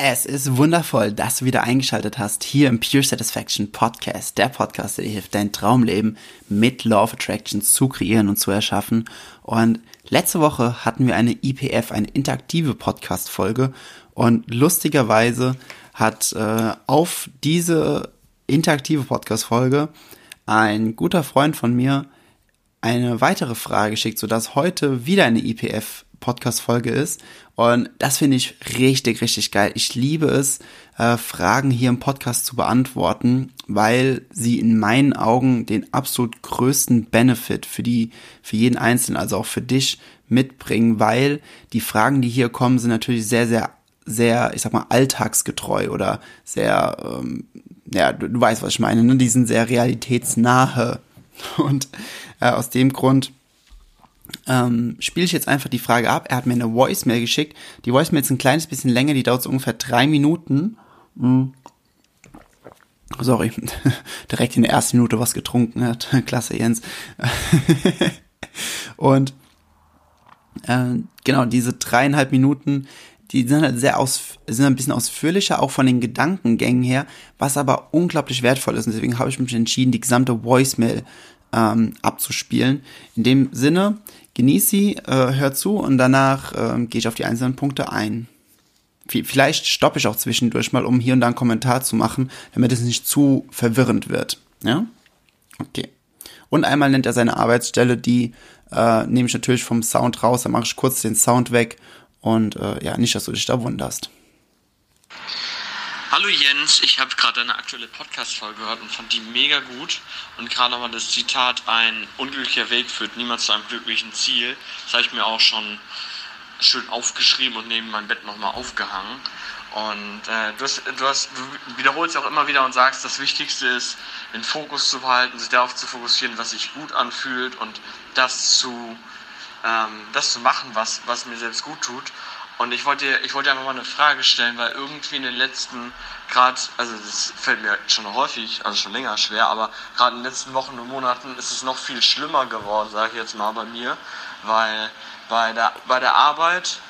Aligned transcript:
Es 0.00 0.26
ist 0.26 0.56
wundervoll, 0.56 1.10
dass 1.10 1.38
du 1.38 1.44
wieder 1.44 1.64
eingeschaltet 1.64 2.18
hast 2.18 2.44
hier 2.44 2.68
im 2.68 2.78
Pure 2.78 3.02
Satisfaction 3.02 3.72
Podcast, 3.72 4.38
der 4.38 4.48
Podcast, 4.48 4.96
der 4.96 5.04
dir 5.04 5.10
hilft, 5.10 5.34
dein 5.34 5.50
Traumleben 5.50 6.16
mit 6.48 6.84
Law 6.84 7.02
of 7.02 7.14
Attraction 7.14 7.62
zu 7.62 7.88
kreieren 7.88 8.28
und 8.28 8.36
zu 8.36 8.52
erschaffen. 8.52 9.06
Und 9.42 9.80
letzte 10.08 10.38
Woche 10.38 10.84
hatten 10.84 11.08
wir 11.08 11.16
eine 11.16 11.32
IPF, 11.42 11.90
eine 11.90 12.06
interaktive 12.06 12.76
Podcast-Folge. 12.76 13.72
Und 14.14 14.54
lustigerweise 14.54 15.56
hat 15.94 16.32
äh, 16.32 16.74
auf 16.86 17.28
diese 17.42 18.12
interaktive 18.46 19.02
Podcast-Folge 19.02 19.88
ein 20.46 20.94
guter 20.94 21.24
Freund 21.24 21.56
von 21.56 21.74
mir 21.74 22.06
eine 22.80 23.20
weitere 23.20 23.56
Frage 23.56 23.90
geschickt, 23.90 24.20
sodass 24.20 24.54
heute 24.54 25.06
wieder 25.06 25.24
eine 25.24 25.44
IPF 25.44 26.04
Podcast-Folge 26.20 26.90
ist. 26.90 27.22
Und 27.54 27.90
das 27.98 28.18
finde 28.18 28.36
ich 28.36 28.54
richtig, 28.78 29.20
richtig 29.20 29.50
geil. 29.50 29.72
Ich 29.74 29.94
liebe 29.94 30.26
es, 30.26 30.60
äh, 30.96 31.16
Fragen 31.16 31.70
hier 31.70 31.88
im 31.88 32.00
Podcast 32.00 32.46
zu 32.46 32.56
beantworten, 32.56 33.52
weil 33.66 34.22
sie 34.30 34.58
in 34.58 34.78
meinen 34.78 35.12
Augen 35.12 35.66
den 35.66 35.92
absolut 35.92 36.42
größten 36.42 37.06
Benefit 37.06 37.66
für 37.66 37.82
die, 37.82 38.10
für 38.42 38.56
jeden 38.56 38.76
Einzelnen, 38.76 39.16
also 39.16 39.38
auch 39.38 39.46
für 39.46 39.62
dich 39.62 39.98
mitbringen, 40.28 41.00
weil 41.00 41.40
die 41.72 41.80
Fragen, 41.80 42.22
die 42.22 42.28
hier 42.28 42.48
kommen, 42.48 42.78
sind 42.78 42.90
natürlich 42.90 43.26
sehr, 43.26 43.46
sehr, 43.46 43.70
sehr, 44.04 44.52
ich 44.54 44.62
sag 44.62 44.72
mal, 44.72 44.86
alltagsgetreu 44.88 45.90
oder 45.90 46.20
sehr, 46.44 46.96
ähm, 47.04 47.44
ja, 47.92 48.12
du, 48.12 48.28
du 48.28 48.40
weißt, 48.40 48.62
was 48.62 48.70
ich 48.70 48.80
meine, 48.80 49.02
ne? 49.02 49.16
die 49.16 49.28
sind 49.28 49.46
sehr 49.46 49.68
realitätsnahe. 49.68 51.00
Und 51.56 51.88
äh, 52.40 52.50
aus 52.50 52.70
dem 52.70 52.92
Grund 52.92 53.32
ähm, 54.46 54.96
spiele 55.00 55.24
ich 55.24 55.32
jetzt 55.32 55.48
einfach 55.48 55.68
die 55.68 55.78
Frage 55.78 56.10
ab. 56.10 56.26
Er 56.28 56.36
hat 56.36 56.46
mir 56.46 56.54
eine 56.54 56.72
Voicemail 56.72 57.20
geschickt. 57.20 57.56
Die 57.84 57.92
Voicemail 57.92 58.22
ist 58.22 58.30
ein 58.30 58.38
kleines 58.38 58.66
bisschen 58.66 58.90
länger, 58.90 59.14
die 59.14 59.22
dauert 59.22 59.42
so 59.42 59.50
ungefähr 59.50 59.74
drei 59.74 60.06
Minuten. 60.06 60.76
Mhm. 61.14 61.52
Sorry, 63.20 63.52
direkt 64.30 64.56
in 64.56 64.62
der 64.62 64.72
ersten 64.72 64.98
Minute 64.98 65.18
was 65.18 65.34
getrunken 65.34 65.84
hat. 65.84 66.08
Klasse, 66.26 66.56
Jens. 66.56 66.82
Und 68.96 69.34
äh, 70.64 70.96
genau, 71.24 71.44
diese 71.44 71.72
dreieinhalb 71.72 72.32
Minuten, 72.32 72.86
die 73.30 73.46
sind 73.46 73.62
halt 73.62 73.78
sehr 73.78 73.98
aus, 73.98 74.38
sind 74.46 74.66
ein 74.66 74.76
bisschen 74.76 74.92
ausführlicher, 74.92 75.62
auch 75.62 75.70
von 75.70 75.86
den 75.86 76.00
Gedankengängen 76.00 76.82
her, 76.82 77.06
was 77.38 77.56
aber 77.56 77.88
unglaublich 77.92 78.42
wertvoll 78.42 78.76
ist. 78.76 78.86
Und 78.86 78.94
deswegen 78.94 79.18
habe 79.18 79.30
ich 79.30 79.38
mich 79.38 79.54
entschieden, 79.54 79.92
die 79.92 80.00
gesamte 80.00 80.44
Voicemail 80.44 81.02
ähm, 81.52 81.94
abzuspielen. 82.02 82.82
In 83.16 83.22
dem 83.22 83.48
Sinne, 83.52 83.98
genieß 84.34 84.68
sie, 84.68 84.96
äh, 84.96 85.34
hör 85.34 85.52
zu 85.54 85.76
und 85.76 85.98
danach 85.98 86.52
äh, 86.52 86.86
gehe 86.86 86.98
ich 86.98 87.08
auf 87.08 87.14
die 87.14 87.24
einzelnen 87.24 87.56
Punkte 87.56 87.92
ein. 87.92 88.28
Vielleicht 89.08 89.66
stoppe 89.66 89.98
ich 89.98 90.06
auch 90.06 90.16
zwischendurch 90.16 90.72
mal, 90.72 90.84
um 90.84 91.00
hier 91.00 91.14
und 91.14 91.20
da 91.20 91.28
einen 91.28 91.36
Kommentar 91.36 91.82
zu 91.82 91.96
machen, 91.96 92.30
damit 92.52 92.72
es 92.72 92.82
nicht 92.82 93.06
zu 93.06 93.46
verwirrend 93.50 94.10
wird. 94.10 94.38
Ja? 94.62 94.84
Okay. 95.58 95.88
Und 96.50 96.64
einmal 96.64 96.90
nennt 96.90 97.06
er 97.06 97.14
seine 97.14 97.36
Arbeitsstelle, 97.36 97.96
die 97.96 98.34
äh, 98.70 99.06
nehme 99.06 99.26
ich 99.26 99.34
natürlich 99.34 99.64
vom 99.64 99.82
Sound 99.82 100.22
raus, 100.22 100.42
dann 100.42 100.52
mache 100.52 100.64
ich 100.64 100.76
kurz 100.76 101.00
den 101.02 101.14
Sound 101.14 101.52
weg 101.52 101.76
und 102.20 102.56
äh, 102.56 102.84
ja, 102.84 102.98
nicht, 102.98 103.14
dass 103.14 103.24
du 103.24 103.32
dich 103.32 103.46
da 103.46 103.62
wunderst. 103.62 104.10
Hallo 106.10 106.28
Jens, 106.28 106.80
ich 106.80 106.98
habe 107.00 107.14
gerade 107.16 107.42
eine 107.42 107.54
aktuelle 107.54 107.86
Podcast-Folge 107.86 108.60
gehört 108.60 108.80
und 108.80 108.90
fand 108.90 109.12
die 109.12 109.20
mega 109.20 109.60
gut. 109.60 110.00
Und 110.38 110.48
gerade 110.48 110.70
nochmal 110.70 110.90
das 110.90 111.10
Zitat, 111.10 111.62
ein 111.66 112.08
unglücklicher 112.16 112.70
Weg 112.70 112.90
führt 112.90 113.18
niemals 113.18 113.44
zu 113.44 113.52
einem 113.52 113.68
glücklichen 113.68 114.10
Ziel. 114.14 114.56
Das 114.84 114.94
habe 114.94 115.02
ich 115.02 115.12
mir 115.12 115.26
auch 115.26 115.38
schon 115.38 115.78
schön 116.60 116.88
aufgeschrieben 116.88 117.58
und 117.58 117.68
neben 117.68 117.90
meinem 117.90 118.08
Bett 118.08 118.24
nochmal 118.24 118.54
aufgehangen. 118.54 119.20
Und 119.74 120.22
äh, 120.28 120.54
du, 120.56 120.64
hast, 120.64 120.82
du, 120.96 121.06
hast, 121.06 121.28
du 121.36 121.76
wiederholst 121.76 122.16
auch 122.16 122.24
immer 122.24 122.46
wieder 122.46 122.64
und 122.64 122.72
sagst, 122.72 123.04
das 123.04 123.18
Wichtigste 123.18 123.66
ist, 123.66 123.98
den 124.32 124.42
Fokus 124.42 124.88
zu 124.88 125.00
behalten, 125.00 125.38
sich 125.38 125.50
darauf 125.50 125.74
zu 125.74 125.86
fokussieren, 125.86 126.38
was 126.38 126.52
sich 126.52 126.72
gut 126.72 126.90
anfühlt 126.92 127.54
und 127.56 127.82
das 128.14 128.58
zu, 128.58 128.98
ähm, 129.62 130.06
das 130.14 130.32
zu 130.32 130.40
machen, 130.40 130.70
was, 130.72 131.02
was 131.04 131.26
mir 131.26 131.36
selbst 131.36 131.64
gut 131.64 131.82
tut. 131.82 132.04
Und 132.58 132.72
ich 132.72 132.84
wollte, 132.84 133.06
ich 133.24 133.34
wollte 133.34 133.50
einfach 133.50 133.64
mal 133.64 133.70
eine 133.70 133.84
Frage 133.84 134.24
stellen, 134.24 134.58
weil 134.58 134.72
irgendwie 134.72 135.16
in 135.16 135.22
den 135.22 135.36
letzten, 135.36 135.92
gerade, 136.28 136.60
also 136.76 136.92
das 136.96 137.32
fällt 137.36 137.62
mir 137.62 137.78
schon 137.86 138.12
häufig, 138.12 138.66
also 138.66 138.76
schon 138.76 138.92
länger 138.92 139.16
schwer, 139.16 139.46
aber 139.46 139.70
gerade 139.96 140.16
in 140.16 140.22
den 140.22 140.30
letzten 140.30 140.54
Wochen 140.54 140.76
und 140.76 140.88
Monaten 140.88 141.36
ist 141.38 141.52
es 141.52 141.62
noch 141.62 141.78
viel 141.78 142.02
schlimmer 142.02 142.46
geworden, 142.46 142.90
sage 142.90 143.12
ich 143.12 143.18
jetzt 143.18 143.36
mal 143.36 143.52
bei 143.52 143.64
mir, 143.64 143.96
weil 144.42 144.90
bei 145.28 145.52
der, 145.52 145.72
bei 145.86 146.00
der 146.00 146.16
Arbeit 146.16 146.80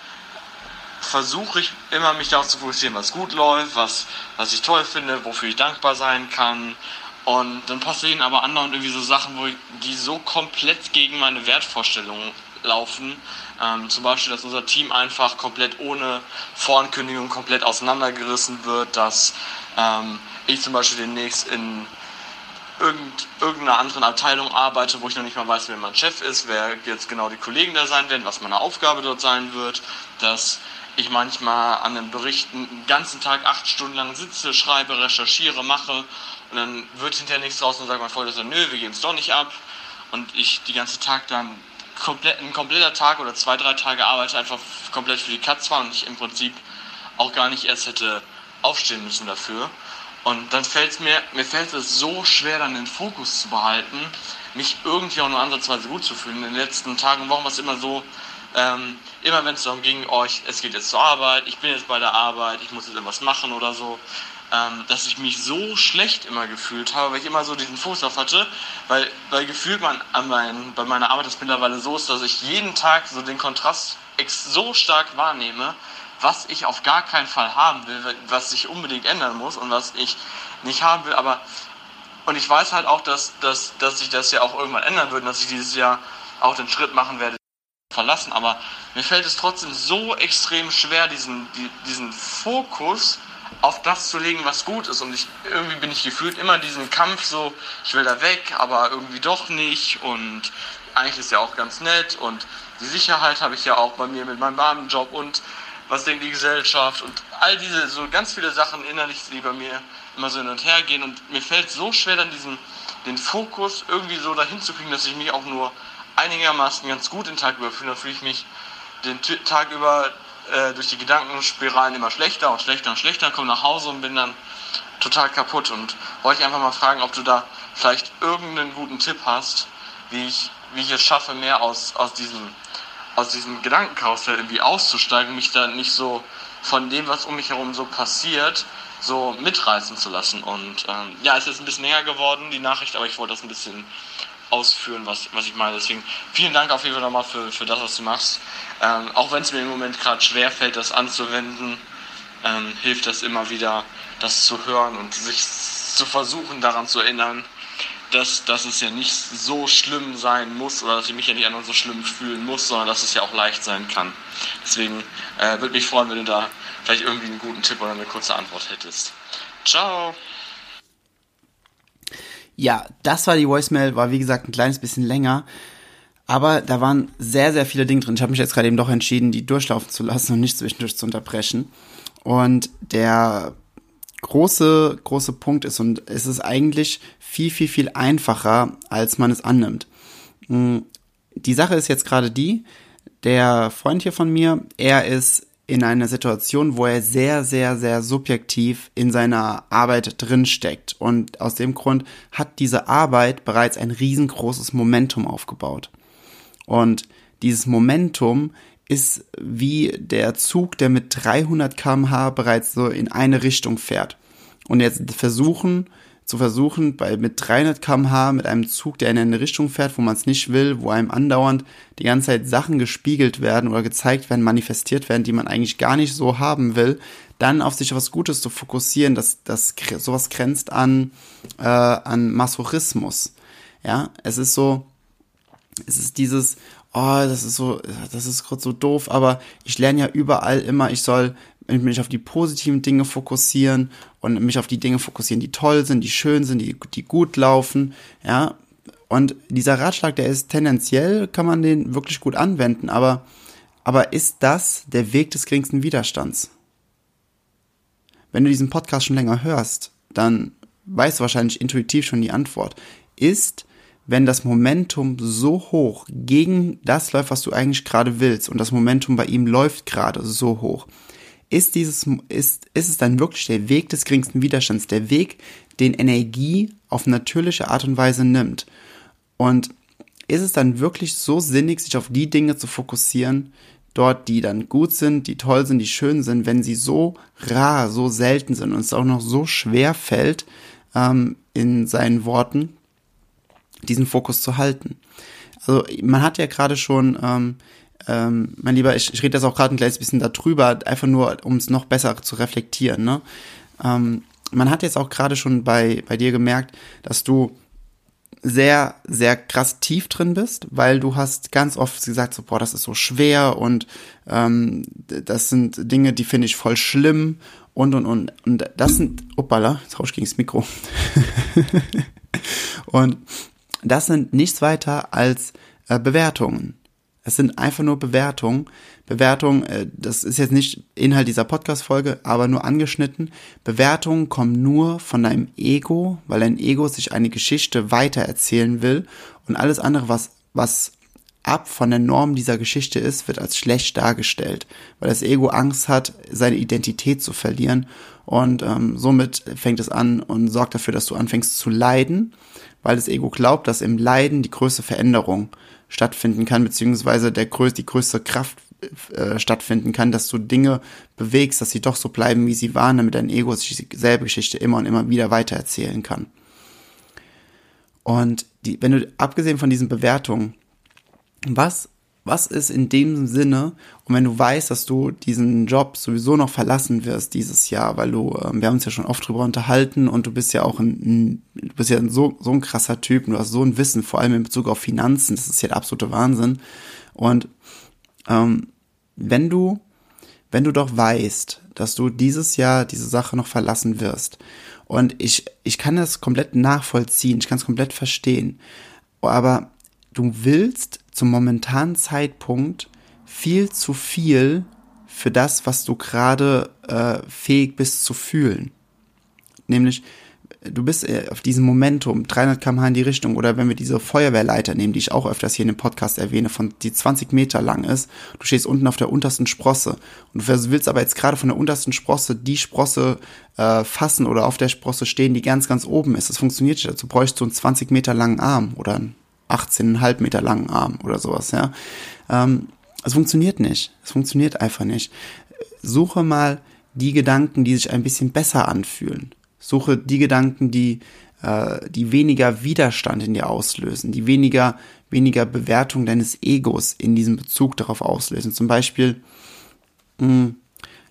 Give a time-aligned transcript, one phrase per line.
[1.01, 4.06] versuche ich immer mich darauf zu fokussieren, was gut läuft, was,
[4.37, 6.77] was ich toll finde, wofür ich dankbar sein kann.
[7.25, 11.47] Und dann passieren aber anderen irgendwie so Sachen, wo ich, die so komplett gegen meine
[11.47, 13.21] Wertvorstellungen laufen.
[13.60, 16.20] Ähm, zum Beispiel, dass unser Team einfach komplett ohne
[16.54, 19.34] Vorankündigung komplett auseinandergerissen wird, dass
[19.76, 21.86] ähm, ich zum Beispiel demnächst in
[22.78, 26.46] irgend, irgendeiner anderen Abteilung arbeite, wo ich noch nicht mal weiß, wer mein Chef ist,
[26.46, 29.82] wer jetzt genau die Kollegen da sein werden, was meine Aufgabe dort sein wird,
[30.20, 30.60] dass
[30.96, 36.04] ich manchmal an einem Bericht einen ganzen Tag acht Stunden lang sitze, schreibe, recherchiere, mache
[36.50, 39.12] und dann wird hinterher nichts raus und sagt mein Vorgesetzter, nö, wir geben es doch
[39.12, 39.52] nicht ab.
[40.10, 41.54] Und ich die ganze Tag dann
[42.00, 44.59] komplett, ein kompletter Tag oder zwei, drei Tage Arbeit einfach
[44.92, 46.54] komplett für die Katz war und ich im Prinzip
[47.16, 48.22] auch gar nicht erst hätte
[48.62, 49.70] aufstehen müssen dafür.
[50.25, 53.98] Und dann fällt es mir, mir fällt es so schwer, dann den Fokus zu behalten,
[54.54, 56.38] mich irgendwie auch nur ansatzweise gut zu fühlen.
[56.38, 58.03] In den letzten Tagen und Wochen war es immer so,
[58.54, 61.70] ähm, immer wenn es darum ging, oh, ich, es geht jetzt zur Arbeit, ich bin
[61.70, 63.98] jetzt bei der Arbeit, ich muss jetzt irgendwas machen oder so,
[64.53, 68.04] ähm, dass ich mich so schlecht immer gefühlt habe, weil ich immer so diesen Fuß
[68.04, 68.47] auf hatte,
[68.88, 72.43] weil, weil gefühlt man an mein, bei meiner Arbeit das mittlerweile so ist, dass ich
[72.43, 73.96] jeden Tag so den Kontrast
[74.26, 75.75] so stark wahrnehme,
[76.20, 79.93] was ich auf gar keinen Fall haben will, was sich unbedingt ändern muss und was
[79.96, 80.17] ich
[80.62, 81.40] nicht haben will, aber
[82.26, 85.26] und ich weiß halt auch, dass, dass, dass sich das ja auch irgendwann ändern wird,
[85.26, 85.99] dass ich dieses Jahr
[86.40, 87.37] auch den Schritt machen werde,
[87.93, 88.61] verlassen, aber
[88.94, 91.49] mir fällt es trotzdem so extrem schwer, diesen,
[91.87, 93.19] diesen Fokus
[93.61, 95.00] auf das zu legen, was gut ist.
[95.00, 97.53] Und ich, irgendwie bin ich gefühlt immer diesen Kampf so,
[97.85, 100.03] ich will da weg, aber irgendwie doch nicht.
[100.03, 100.43] Und
[100.95, 102.17] eigentlich ist ja auch ganz nett.
[102.21, 102.47] Und
[102.81, 105.43] die Sicherheit habe ich ja auch bei mir mit meinem Beamtenjob und
[105.89, 109.81] was denkt die Gesellschaft und all diese, so ganz viele Sachen innerlich, die bei mir
[110.19, 111.03] immer so hin und her gehen.
[111.03, 112.59] Und mir fällt so schwer, dann diesen,
[113.06, 115.73] den Fokus irgendwie so dahin zu kriegen, dass ich mich auch nur
[116.17, 117.91] einigermaßen ganz gut den Tag überfühle.
[117.91, 118.45] Da fühle ich mich
[119.05, 120.12] den Tag über
[120.53, 124.15] äh, durch die Gedankenspiralen immer schlechter und schlechter und schlechter, komme nach Hause und bin
[124.15, 124.35] dann
[125.00, 125.71] total kaputt.
[125.71, 129.69] Und wollte ich einfach mal fragen, ob du da vielleicht irgendeinen guten Tipp hast,
[130.11, 132.55] wie ich, wie ich es schaffe, mehr aus, aus diesem,
[133.17, 136.25] aus diesem Gedankenkarussell irgendwie auszusteigen, mich da nicht so
[136.62, 138.67] von dem, was um mich herum so passiert,
[139.00, 140.43] so mitreißen zu lassen.
[140.43, 143.43] Und ähm, ja, es ist ein bisschen näher geworden, die Nachricht, aber ich wollte das
[143.43, 143.87] ein bisschen
[144.50, 145.77] ausführen, was, was ich meine.
[145.77, 146.03] Deswegen
[146.33, 148.41] vielen Dank auf jeden Fall nochmal für, für das, was du machst.
[148.81, 151.79] Ähm, auch wenn es mir im Moment gerade schwer fällt, das anzuwenden,
[152.45, 153.85] ähm, hilft das immer wieder,
[154.21, 157.45] das zu hören und sich zu versuchen, daran zu erinnern,
[158.11, 161.47] dass, dass es ja nicht so schlimm sein muss oder dass ich mich ja nicht
[161.47, 164.12] anderen so schlimm fühlen muss, sondern dass es ja auch leicht sein kann.
[164.65, 165.03] Deswegen
[165.39, 166.49] äh, würde mich freuen, wenn du da
[166.85, 169.12] vielleicht irgendwie einen guten Tipp oder eine kurze Antwort hättest.
[169.65, 170.15] Ciao!
[172.60, 175.44] Ja, das war die Voicemail, war wie gesagt ein kleines bisschen länger.
[176.26, 178.16] Aber da waren sehr, sehr viele Dinge drin.
[178.16, 180.96] Ich habe mich jetzt gerade eben doch entschieden, die durchlaufen zu lassen und nicht zwischendurch
[180.99, 181.70] zu unterbrechen.
[182.25, 183.55] Und der
[184.22, 189.44] große, große Punkt ist, und es ist eigentlich viel, viel, viel einfacher, als man es
[189.44, 189.87] annimmt.
[190.49, 190.84] Hm,
[191.37, 192.64] die Sache ist jetzt gerade die,
[193.22, 198.03] der Freund hier von mir, er ist in einer Situation, wo er sehr, sehr, sehr
[198.03, 200.97] subjektiv in seiner Arbeit drinsteckt.
[200.99, 205.91] Und aus dem Grund hat diese Arbeit bereits ein riesengroßes Momentum aufgebaut.
[206.67, 207.06] Und
[207.43, 208.53] dieses Momentum
[208.88, 214.17] ist wie der Zug, der mit 300 kmh bereits so in eine Richtung fährt.
[214.69, 215.91] Und jetzt versuchen,
[216.28, 220.02] zu versuchen, bei mit 300 km/h mit einem Zug, der in eine Richtung fährt, wo
[220.02, 221.64] man es nicht will, wo einem andauernd
[221.98, 225.96] die ganze Zeit Sachen gespiegelt werden oder gezeigt werden, manifestiert werden, die man eigentlich gar
[225.96, 227.00] nicht so haben will,
[227.38, 231.12] dann auf sich was Gutes zu fokussieren, das, das sowas grenzt an,
[231.56, 233.32] äh, an Masochismus.
[233.82, 234.84] Ja, es ist so,
[235.86, 236.56] es ist dieses,
[236.92, 237.80] oh, das ist so,
[238.12, 241.34] das ist gerade so doof, aber ich lerne ja überall immer, ich soll
[241.69, 246.03] mich auf die positiven Dinge fokussieren und mich auf die Dinge fokussieren, die toll sind,
[246.03, 247.94] die schön sind, die, die gut laufen,
[248.25, 248.55] ja.
[249.09, 253.25] Und dieser Ratschlag, der ist tendenziell, kann man den wirklich gut anwenden, aber,
[253.85, 256.50] aber ist das der Weg des geringsten Widerstands?
[258.32, 260.53] Wenn du diesen Podcast schon länger hörst, dann
[260.85, 262.76] weißt du wahrscheinlich intuitiv schon die Antwort.
[263.17, 263.67] Ist,
[264.06, 268.73] wenn das Momentum so hoch gegen das läuft, was du eigentlich gerade willst, und das
[268.73, 270.87] Momentum bei ihm läuft gerade so hoch,
[271.50, 275.39] ist dieses, ist, ist es dann wirklich der Weg des geringsten Widerstands, der Weg,
[275.81, 278.67] den Energie auf natürliche Art und Weise nimmt.
[279.37, 279.71] Und
[280.27, 283.53] ist es dann wirklich so sinnig, sich auf die Dinge zu fokussieren,
[283.95, 287.91] dort, die dann gut sind, die toll sind, die schön sind, wenn sie so rar,
[287.91, 290.45] so selten sind und es auch noch so schwer fällt,
[290.95, 292.77] ähm, in seinen Worten,
[293.83, 294.97] diesen Fokus zu halten.
[295.61, 297.56] Also man hat ja gerade schon ähm,
[298.06, 301.37] ähm, mein Lieber, ich, ich rede das auch gerade ein kleines bisschen darüber, einfach nur,
[301.45, 303.05] um es noch besser zu reflektieren.
[303.05, 303.21] Ne?
[303.83, 307.56] Ähm, man hat jetzt auch gerade schon bei, bei dir gemerkt, dass du
[308.43, 312.73] sehr, sehr krass tief drin bist, weil du hast ganz oft gesagt, so, boah, das
[312.73, 313.87] ist so schwer und
[314.29, 317.39] ähm, das sind Dinge, die finde ich voll schlimm
[317.75, 318.33] und und und.
[318.47, 320.65] Und das sind, opala, jetzt rausch gegen das Mikro.
[322.87, 323.17] und
[323.83, 325.53] das sind nichts weiter als
[325.89, 326.77] äh, Bewertungen.
[327.28, 328.70] Es sind einfach nur Bewertungen.
[329.04, 333.32] Bewertungen, äh, das ist jetzt nicht Inhalt dieser Podcast-Folge, aber nur angeschnitten.
[333.64, 339.06] Bewertungen kommen nur von deinem Ego, weil dein Ego sich eine Geschichte weitererzählen will
[339.47, 340.92] und alles andere, was, was
[341.42, 344.66] ab von der Norm dieser Geschichte ist, wird als schlecht dargestellt,
[344.99, 347.87] weil das Ego Angst hat, seine Identität zu verlieren
[348.25, 352.32] und ähm, somit fängt es an und sorgt dafür, dass du anfängst zu leiden,
[352.82, 355.50] weil das Ego glaubt, dass im Leiden die größte Veränderung
[355.88, 358.59] stattfinden kann, beziehungsweise der größ die größte Kraft
[359.12, 360.80] äh, stattfinden kann, dass du Dinge
[361.16, 364.59] bewegst, dass sie doch so bleiben, wie sie waren, damit dein Ego sich dieselbe Geschichte
[364.59, 366.26] immer und immer wieder weitererzählen kann.
[368.04, 370.54] Und die, wenn du, abgesehen von diesen Bewertungen,
[371.47, 371.88] was
[372.28, 373.73] was ist in dem Sinne,
[374.04, 378.11] und wenn du weißt, dass du diesen Job sowieso noch verlassen wirst dieses Jahr, weil
[378.11, 380.78] du, äh, wir haben uns ja schon oft drüber unterhalten und du bist ja auch
[380.78, 384.20] ein, du bist ja so, so ein krasser Typ, du hast so ein Wissen, vor
[384.20, 386.58] allem in Bezug auf Finanzen, das ist ja der absolute Wahnsinn.
[387.14, 387.49] Und
[388.28, 388.68] ähm,
[389.16, 389.80] wenn du,
[390.50, 394.38] wenn du doch weißt, dass du dieses Jahr diese Sache noch verlassen wirst,
[394.87, 398.58] und ich, ich kann das komplett nachvollziehen, ich kann es komplett verstehen,
[399.20, 399.70] aber
[400.18, 402.90] du willst zum momentanen Zeitpunkt
[403.25, 404.64] viel zu viel
[405.06, 408.72] für das, was du gerade äh, fähig bist zu fühlen.
[409.68, 410.02] Nämlich,
[410.62, 414.00] du bist äh, auf diesem Momentum, 300 km/h in die Richtung, oder wenn wir diese
[414.00, 417.62] Feuerwehrleiter nehmen, die ich auch öfters hier in dem Podcast erwähne, von die 20 Meter
[417.62, 418.10] lang ist,
[418.40, 419.98] du stehst unten auf der untersten Sprosse
[420.34, 423.18] und du willst aber jetzt gerade von der untersten Sprosse die Sprosse
[423.56, 426.28] äh, fassen oder auf der Sprosse stehen, die ganz, ganz oben ist.
[426.28, 426.88] Das funktioniert nicht.
[426.88, 429.14] Dazu bräuchst du einen 20 Meter langen Arm oder einen
[429.49, 431.73] 18,5 Meter langen Arm oder sowas, ja.
[432.28, 432.69] Ähm,
[433.05, 433.93] es funktioniert nicht.
[434.05, 435.12] Es funktioniert einfach nicht.
[435.83, 436.61] Suche mal
[436.95, 439.35] die Gedanken, die sich ein bisschen besser anfühlen.
[439.59, 441.00] Suche die Gedanken, die,
[441.43, 444.76] äh, die weniger Widerstand in dir auslösen, die weniger,
[445.11, 448.52] weniger Bewertung deines Egos in diesem Bezug darauf auslösen.
[448.52, 449.21] Zum Beispiel,
[450.19, 450.55] mh, hm,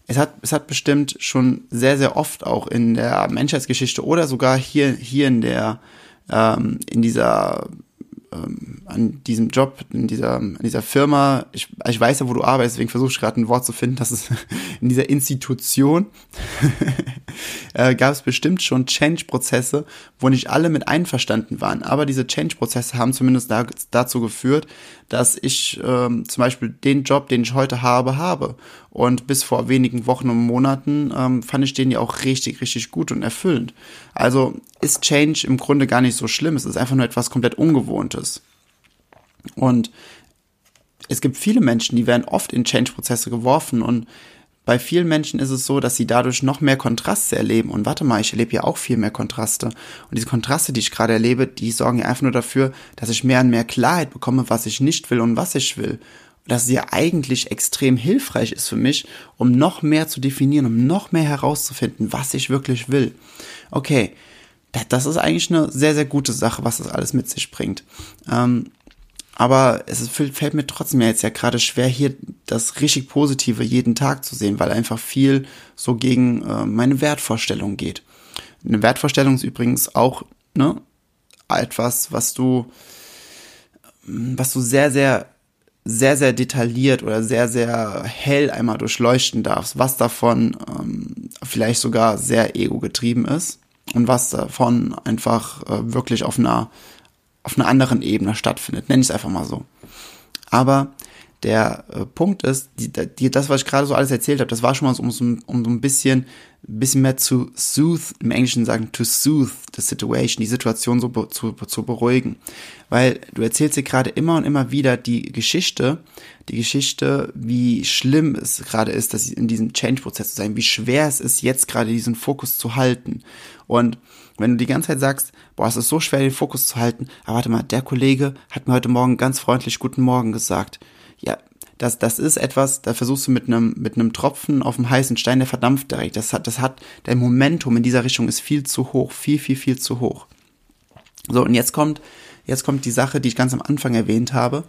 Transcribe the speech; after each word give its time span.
es 0.10 0.18
hat, 0.18 0.36
es 0.42 0.54
hat 0.54 0.68
bestimmt 0.68 1.18
schon 1.20 1.66
sehr, 1.70 1.98
sehr 1.98 2.16
oft 2.16 2.46
auch 2.46 2.68
in 2.68 2.94
der 2.94 3.30
Menschheitsgeschichte 3.30 4.06
oder 4.06 4.26
sogar 4.26 4.58
hier, 4.58 4.94
hier 4.94 5.28
in 5.28 5.42
der, 5.42 5.82
ähm, 6.32 6.80
in 6.90 7.02
dieser 7.02 7.68
ähm, 8.34 8.82
an 8.86 9.24
diesem 9.26 9.50
Job, 9.50 9.86
in 9.92 10.08
dieser, 10.08 10.38
in 10.38 10.58
dieser 10.62 10.82
Firma, 10.82 11.46
ich, 11.52 11.70
ich 11.88 12.00
weiß 12.00 12.20
ja, 12.20 12.28
wo 12.28 12.34
du 12.34 12.44
arbeitest, 12.44 12.76
deswegen 12.76 12.90
versuche 12.90 13.12
ich 13.12 13.20
gerade 13.20 13.40
ein 13.40 13.48
Wort 13.48 13.66
zu 13.66 13.72
finden, 13.72 13.96
dass 13.96 14.12
es 14.12 14.30
in 14.82 14.90
dieser 14.90 15.10
Institution 15.10 16.08
äh, 17.74 17.96
gab 17.96 18.12
es 18.12 18.22
bestimmt 18.22 18.62
schon 18.62 18.86
Change-Prozesse, 18.86 19.86
wo 20.20 20.30
nicht 20.30 20.50
alle 20.50 20.70
mit 20.70 20.88
einverstanden 20.88 21.62
waren. 21.62 21.84
Aber 21.84 22.06
diese 22.06 22.28
Change-Prozesse 22.28 22.98
haben 22.98 23.14
zumindest 23.14 23.50
da, 23.50 23.66
dazu 23.92 24.22
geführt, 24.22 24.68
dass 25.10 25.38
ich 25.42 25.80
ähm, 25.84 26.28
zum 26.28 26.42
Beispiel 26.42 26.70
den 26.70 27.04
Job, 27.04 27.30
den 27.30 27.44
ich 27.44 27.54
heute 27.54 27.82
habe, 27.82 28.18
habe. 28.18 28.56
Und 28.98 29.28
bis 29.28 29.44
vor 29.44 29.70
wenigen 29.70 30.08
Wochen 30.08 30.28
und 30.28 30.40
Monaten 30.40 31.14
ähm, 31.16 31.44
fand 31.44 31.64
ich 31.64 31.76
den 31.76 31.92
ja 31.92 32.00
auch 32.00 32.24
richtig, 32.24 32.62
richtig 32.62 32.90
gut 32.90 33.12
und 33.12 33.22
erfüllend. 33.22 33.76
Also 34.16 34.56
ist 34.82 35.04
Change 35.04 35.46
im 35.46 35.58
Grunde 35.58 35.86
gar 35.86 36.02
nicht 36.02 36.18
so 36.18 36.28
schlimm. 36.28 36.56
Es 36.56 36.66
ist 36.66 36.78
einfach 36.78 36.96
nur 36.96 37.06
etwas 37.06 37.30
komplett 37.30 37.54
Ungewohntes. 37.54 38.42
Und 39.54 39.92
es 41.10 41.22
gibt 41.22 41.38
viele 41.38 41.62
Menschen, 41.62 41.96
die 41.96 42.08
werden 42.08 42.26
oft 42.26 42.52
in 42.52 42.64
Change-Prozesse 42.64 43.30
geworfen 43.30 43.84
und 43.84 44.08
bei 44.66 44.80
vielen 44.80 45.08
Menschen 45.08 45.40
ist 45.40 45.52
es 45.52 45.68
so, 45.68 45.80
dass 45.80 45.96
sie 45.96 46.08
dadurch 46.08 46.42
noch 46.42 46.60
mehr 46.60 46.76
Kontraste 46.76 47.38
erleben. 47.38 47.70
Und 47.70 47.86
warte 47.86 48.04
mal, 48.04 48.20
ich 48.20 48.34
erlebe 48.34 48.54
ja 48.54 48.64
auch 48.64 48.78
viel 48.78 48.98
mehr 48.98 49.12
Kontraste. 49.12 49.68
Und 49.68 49.76
diese 50.12 50.26
Kontraste, 50.26 50.74
die 50.74 50.82
ich 50.82 50.92
gerade 50.92 51.14
erlebe, 51.14 51.48
die 51.48 51.72
sorgen 51.72 52.00
ja 52.00 52.06
einfach 52.06 52.24
nur 52.24 52.32
dafür, 52.32 52.74
dass 52.98 53.08
ich 53.08 53.24
mehr 53.24 53.40
und 53.40 53.50
mehr 53.50 53.64
Klarheit 53.64 54.10
bekomme, 54.10 54.50
was 54.50 54.66
ich 54.66 54.82
nicht 54.82 55.10
will 55.10 55.22
und 55.22 55.38
was 55.38 55.56
ich 55.56 55.78
will. 55.78 56.00
Sie 56.66 56.76
ja 56.76 56.88
eigentlich 56.92 57.52
extrem 57.52 57.98
hilfreich 57.98 58.52
ist 58.52 58.70
für 58.70 58.76
mich, 58.76 59.06
um 59.38 59.52
noch 59.52 59.82
mehr 59.82 60.08
zu 60.08 60.20
definieren, 60.20 60.66
um 60.66 60.88
noch 60.88 61.12
mehr 61.12 61.24
herauszufinden, 61.24 62.14
was 62.14 62.34
ich 62.34 62.50
wirklich 62.50 62.90
will. 62.90 63.14
Okay, 63.70 64.14
das 64.90 65.06
ist 65.06 65.18
eigentlich 65.18 65.52
eine 65.52 65.72
sehr, 65.72 65.94
sehr 65.94 66.06
gute 66.06 66.34
Sache, 66.34 66.64
was 66.64 66.78
das 66.78 66.88
alles 66.88 67.14
mit 67.14 67.30
sich 67.30 67.52
bringt. 67.52 67.84
Ähm, 68.32 68.72
aber 69.40 69.84
es 69.86 70.08
fällt 70.10 70.56
mir 70.56 70.66
trotzdem 70.66 71.02
jetzt 71.02 71.22
ja 71.22 71.30
gerade 71.30 71.60
schwer, 71.60 71.88
hier 71.88 72.16
das 72.48 72.82
richtig 72.82 73.08
Positive 73.08 73.64
jeden 73.64 73.94
Tag 73.94 74.26
zu 74.26 74.36
sehen, 74.36 74.60
weil 74.60 74.72
einfach 74.72 74.98
viel 74.98 75.46
so 75.76 75.96
gegen 75.96 76.42
äh, 76.42 76.66
meine 76.66 77.02
Wertvorstellung 77.02 77.78
geht. 77.78 78.02
Eine 78.68 78.82
Wertvorstellung 78.82 79.36
ist 79.36 79.44
übrigens 79.44 79.94
auch 79.94 80.24
ne, 80.56 80.82
etwas, 81.50 82.12
was 82.12 82.34
du, 82.34 82.72
was 84.04 84.54
du 84.54 84.62
sehr, 84.62 84.90
sehr, 84.92 85.28
sehr, 85.88 86.18
sehr 86.18 86.34
detailliert 86.34 87.02
oder 87.02 87.24
sehr, 87.24 87.48
sehr 87.48 88.04
hell 88.04 88.52
einmal 88.52 88.78
durchleuchten 88.78 89.44
darfst, 89.44 89.78
was 89.78 89.98
davon 89.98 90.58
ähm, 90.80 91.30
vielleicht 91.44 91.80
sogar 91.80 92.18
sehr 92.18 92.56
ego-getrieben 92.56 93.26
ist 93.26 93.60
und 93.94 94.08
was 94.08 94.30
davon 94.30 94.96
einfach 95.06 95.64
äh, 95.64 95.94
wirklich 95.94 96.24
auf 96.24 96.38
einer 96.38 96.70
auf 97.44 97.58
einer 97.58 97.70
anderen 97.70 98.02
Ebene 98.02 98.36
stattfindet. 98.36 98.90
Nenne 98.90 99.00
ich 99.02 99.08
es 99.08 99.12
einfach 99.12 99.30
mal 99.30 99.46
so. 99.46 99.64
Aber 100.50 100.92
der 101.44 101.86
äh, 101.90 102.06
Punkt 102.06 102.44
ist, 102.44 102.72
die, 102.78 102.92
die, 102.92 103.32
das, 103.32 103.48
was 103.48 103.62
ich 103.62 103.68
gerade 103.68 103.88
so 103.88 103.96
alles 103.96 104.12
erzählt 104.12 104.42
habe, 104.42 104.50
das 104.50 104.64
war 104.64 104.76
schon 104.76 104.88
mal 104.88 104.94
so, 104.94 105.04
um, 105.04 105.40
um 105.46 105.64
so 105.64 105.70
ein 105.70 105.80
bisschen, 105.80 106.26
ein 106.70 106.80
bisschen 106.80 107.02
mehr 107.02 107.16
zu 107.16 107.50
soothe, 107.56 108.14
im 108.20 108.32
Englischen 108.32 108.66
sagen, 108.66 108.92
to 108.92 109.06
soothe 109.06 109.52
the 109.76 109.82
situation, 109.82 110.42
die 110.42 110.48
Situation 110.48 111.00
so 111.00 111.08
zu, 111.28 111.54
zu 111.54 111.84
beruhigen. 111.84 112.36
Weil 112.90 113.22
du 113.34 113.42
erzählst 113.42 113.78
dir 113.78 113.84
gerade 113.84 114.10
immer 114.10 114.36
und 114.36 114.44
immer 114.44 114.70
wieder 114.70 114.98
die 114.98 115.32
Geschichte, 115.32 116.00
die 116.50 116.58
Geschichte, 116.58 117.32
wie 117.36 117.86
schlimm 117.86 118.36
es 118.36 118.58
gerade 118.64 118.92
ist, 118.92 119.14
dass 119.14 119.30
in 119.30 119.48
diesem 119.48 119.72
Change-Prozess 119.72 120.32
zu 120.32 120.36
sein, 120.38 120.58
wie 120.58 120.62
schwer 120.62 121.08
es 121.08 121.22
ist, 121.22 121.42
jetzt 121.42 121.70
gerade 121.70 121.90
diesen 121.90 122.16
Fokus 122.16 122.58
zu 122.58 122.76
halten. 122.76 123.24
Und 123.68 123.98
wenn 124.38 124.52
du 124.52 124.58
die 124.58 124.66
ganze 124.66 124.90
Zeit 124.90 125.00
sagst, 125.00 125.32
boah, 125.56 125.68
es 125.68 125.78
ist 125.78 125.90
so 125.90 126.00
schwer, 126.00 126.20
den 126.20 126.32
Fokus 126.32 126.68
zu 126.68 126.76
halten, 126.76 127.08
aber 127.24 127.36
warte 127.36 127.50
mal, 127.50 127.64
der 127.64 127.82
Kollege 127.82 128.34
hat 128.52 128.68
mir 128.68 128.74
heute 128.74 128.90
Morgen 128.90 129.18
ganz 129.18 129.40
freundlich 129.40 129.80
Guten 129.80 130.02
Morgen 130.02 130.32
gesagt. 130.32 130.80
Ja, 131.20 131.38
das, 131.78 132.00
das 132.00 132.20
ist 132.20 132.38
etwas, 132.38 132.82
da 132.82 132.94
versuchst 132.94 133.28
du 133.28 133.32
mit 133.32 133.48
einem, 133.48 133.74
mit 133.78 133.96
einem 133.96 134.14
Tropfen 134.14 134.64
auf 134.64 134.76
dem 134.76 134.90
heißen 134.90 135.18
Stein, 135.18 135.40
der 135.40 135.48
verdampft 135.48 135.92
direkt. 135.92 136.16
Das 136.16 136.34
hat, 136.34 136.48
das 136.48 136.60
hat, 136.60 136.82
der 137.06 137.16
Momentum 137.16 137.78
in 137.78 137.84
dieser 137.84 138.04
Richtung 138.04 138.28
ist 138.28 138.40
viel 138.40 138.64
zu 138.64 138.94
hoch, 138.94 139.12
viel, 139.12 139.40
viel, 139.40 139.56
viel 139.56 139.78
zu 139.78 140.00
hoch. 140.00 140.28
So, 141.30 141.44
und 141.44 141.54
jetzt 141.54 141.74
kommt, 141.74 142.02
jetzt 142.46 142.64
kommt 142.64 142.86
die 142.86 142.92
Sache, 142.92 143.20
die 143.20 143.30
ich 143.30 143.36
ganz 143.36 143.54
am 143.54 143.62
Anfang 143.62 143.96
erwähnt 143.96 144.34
habe 144.34 144.64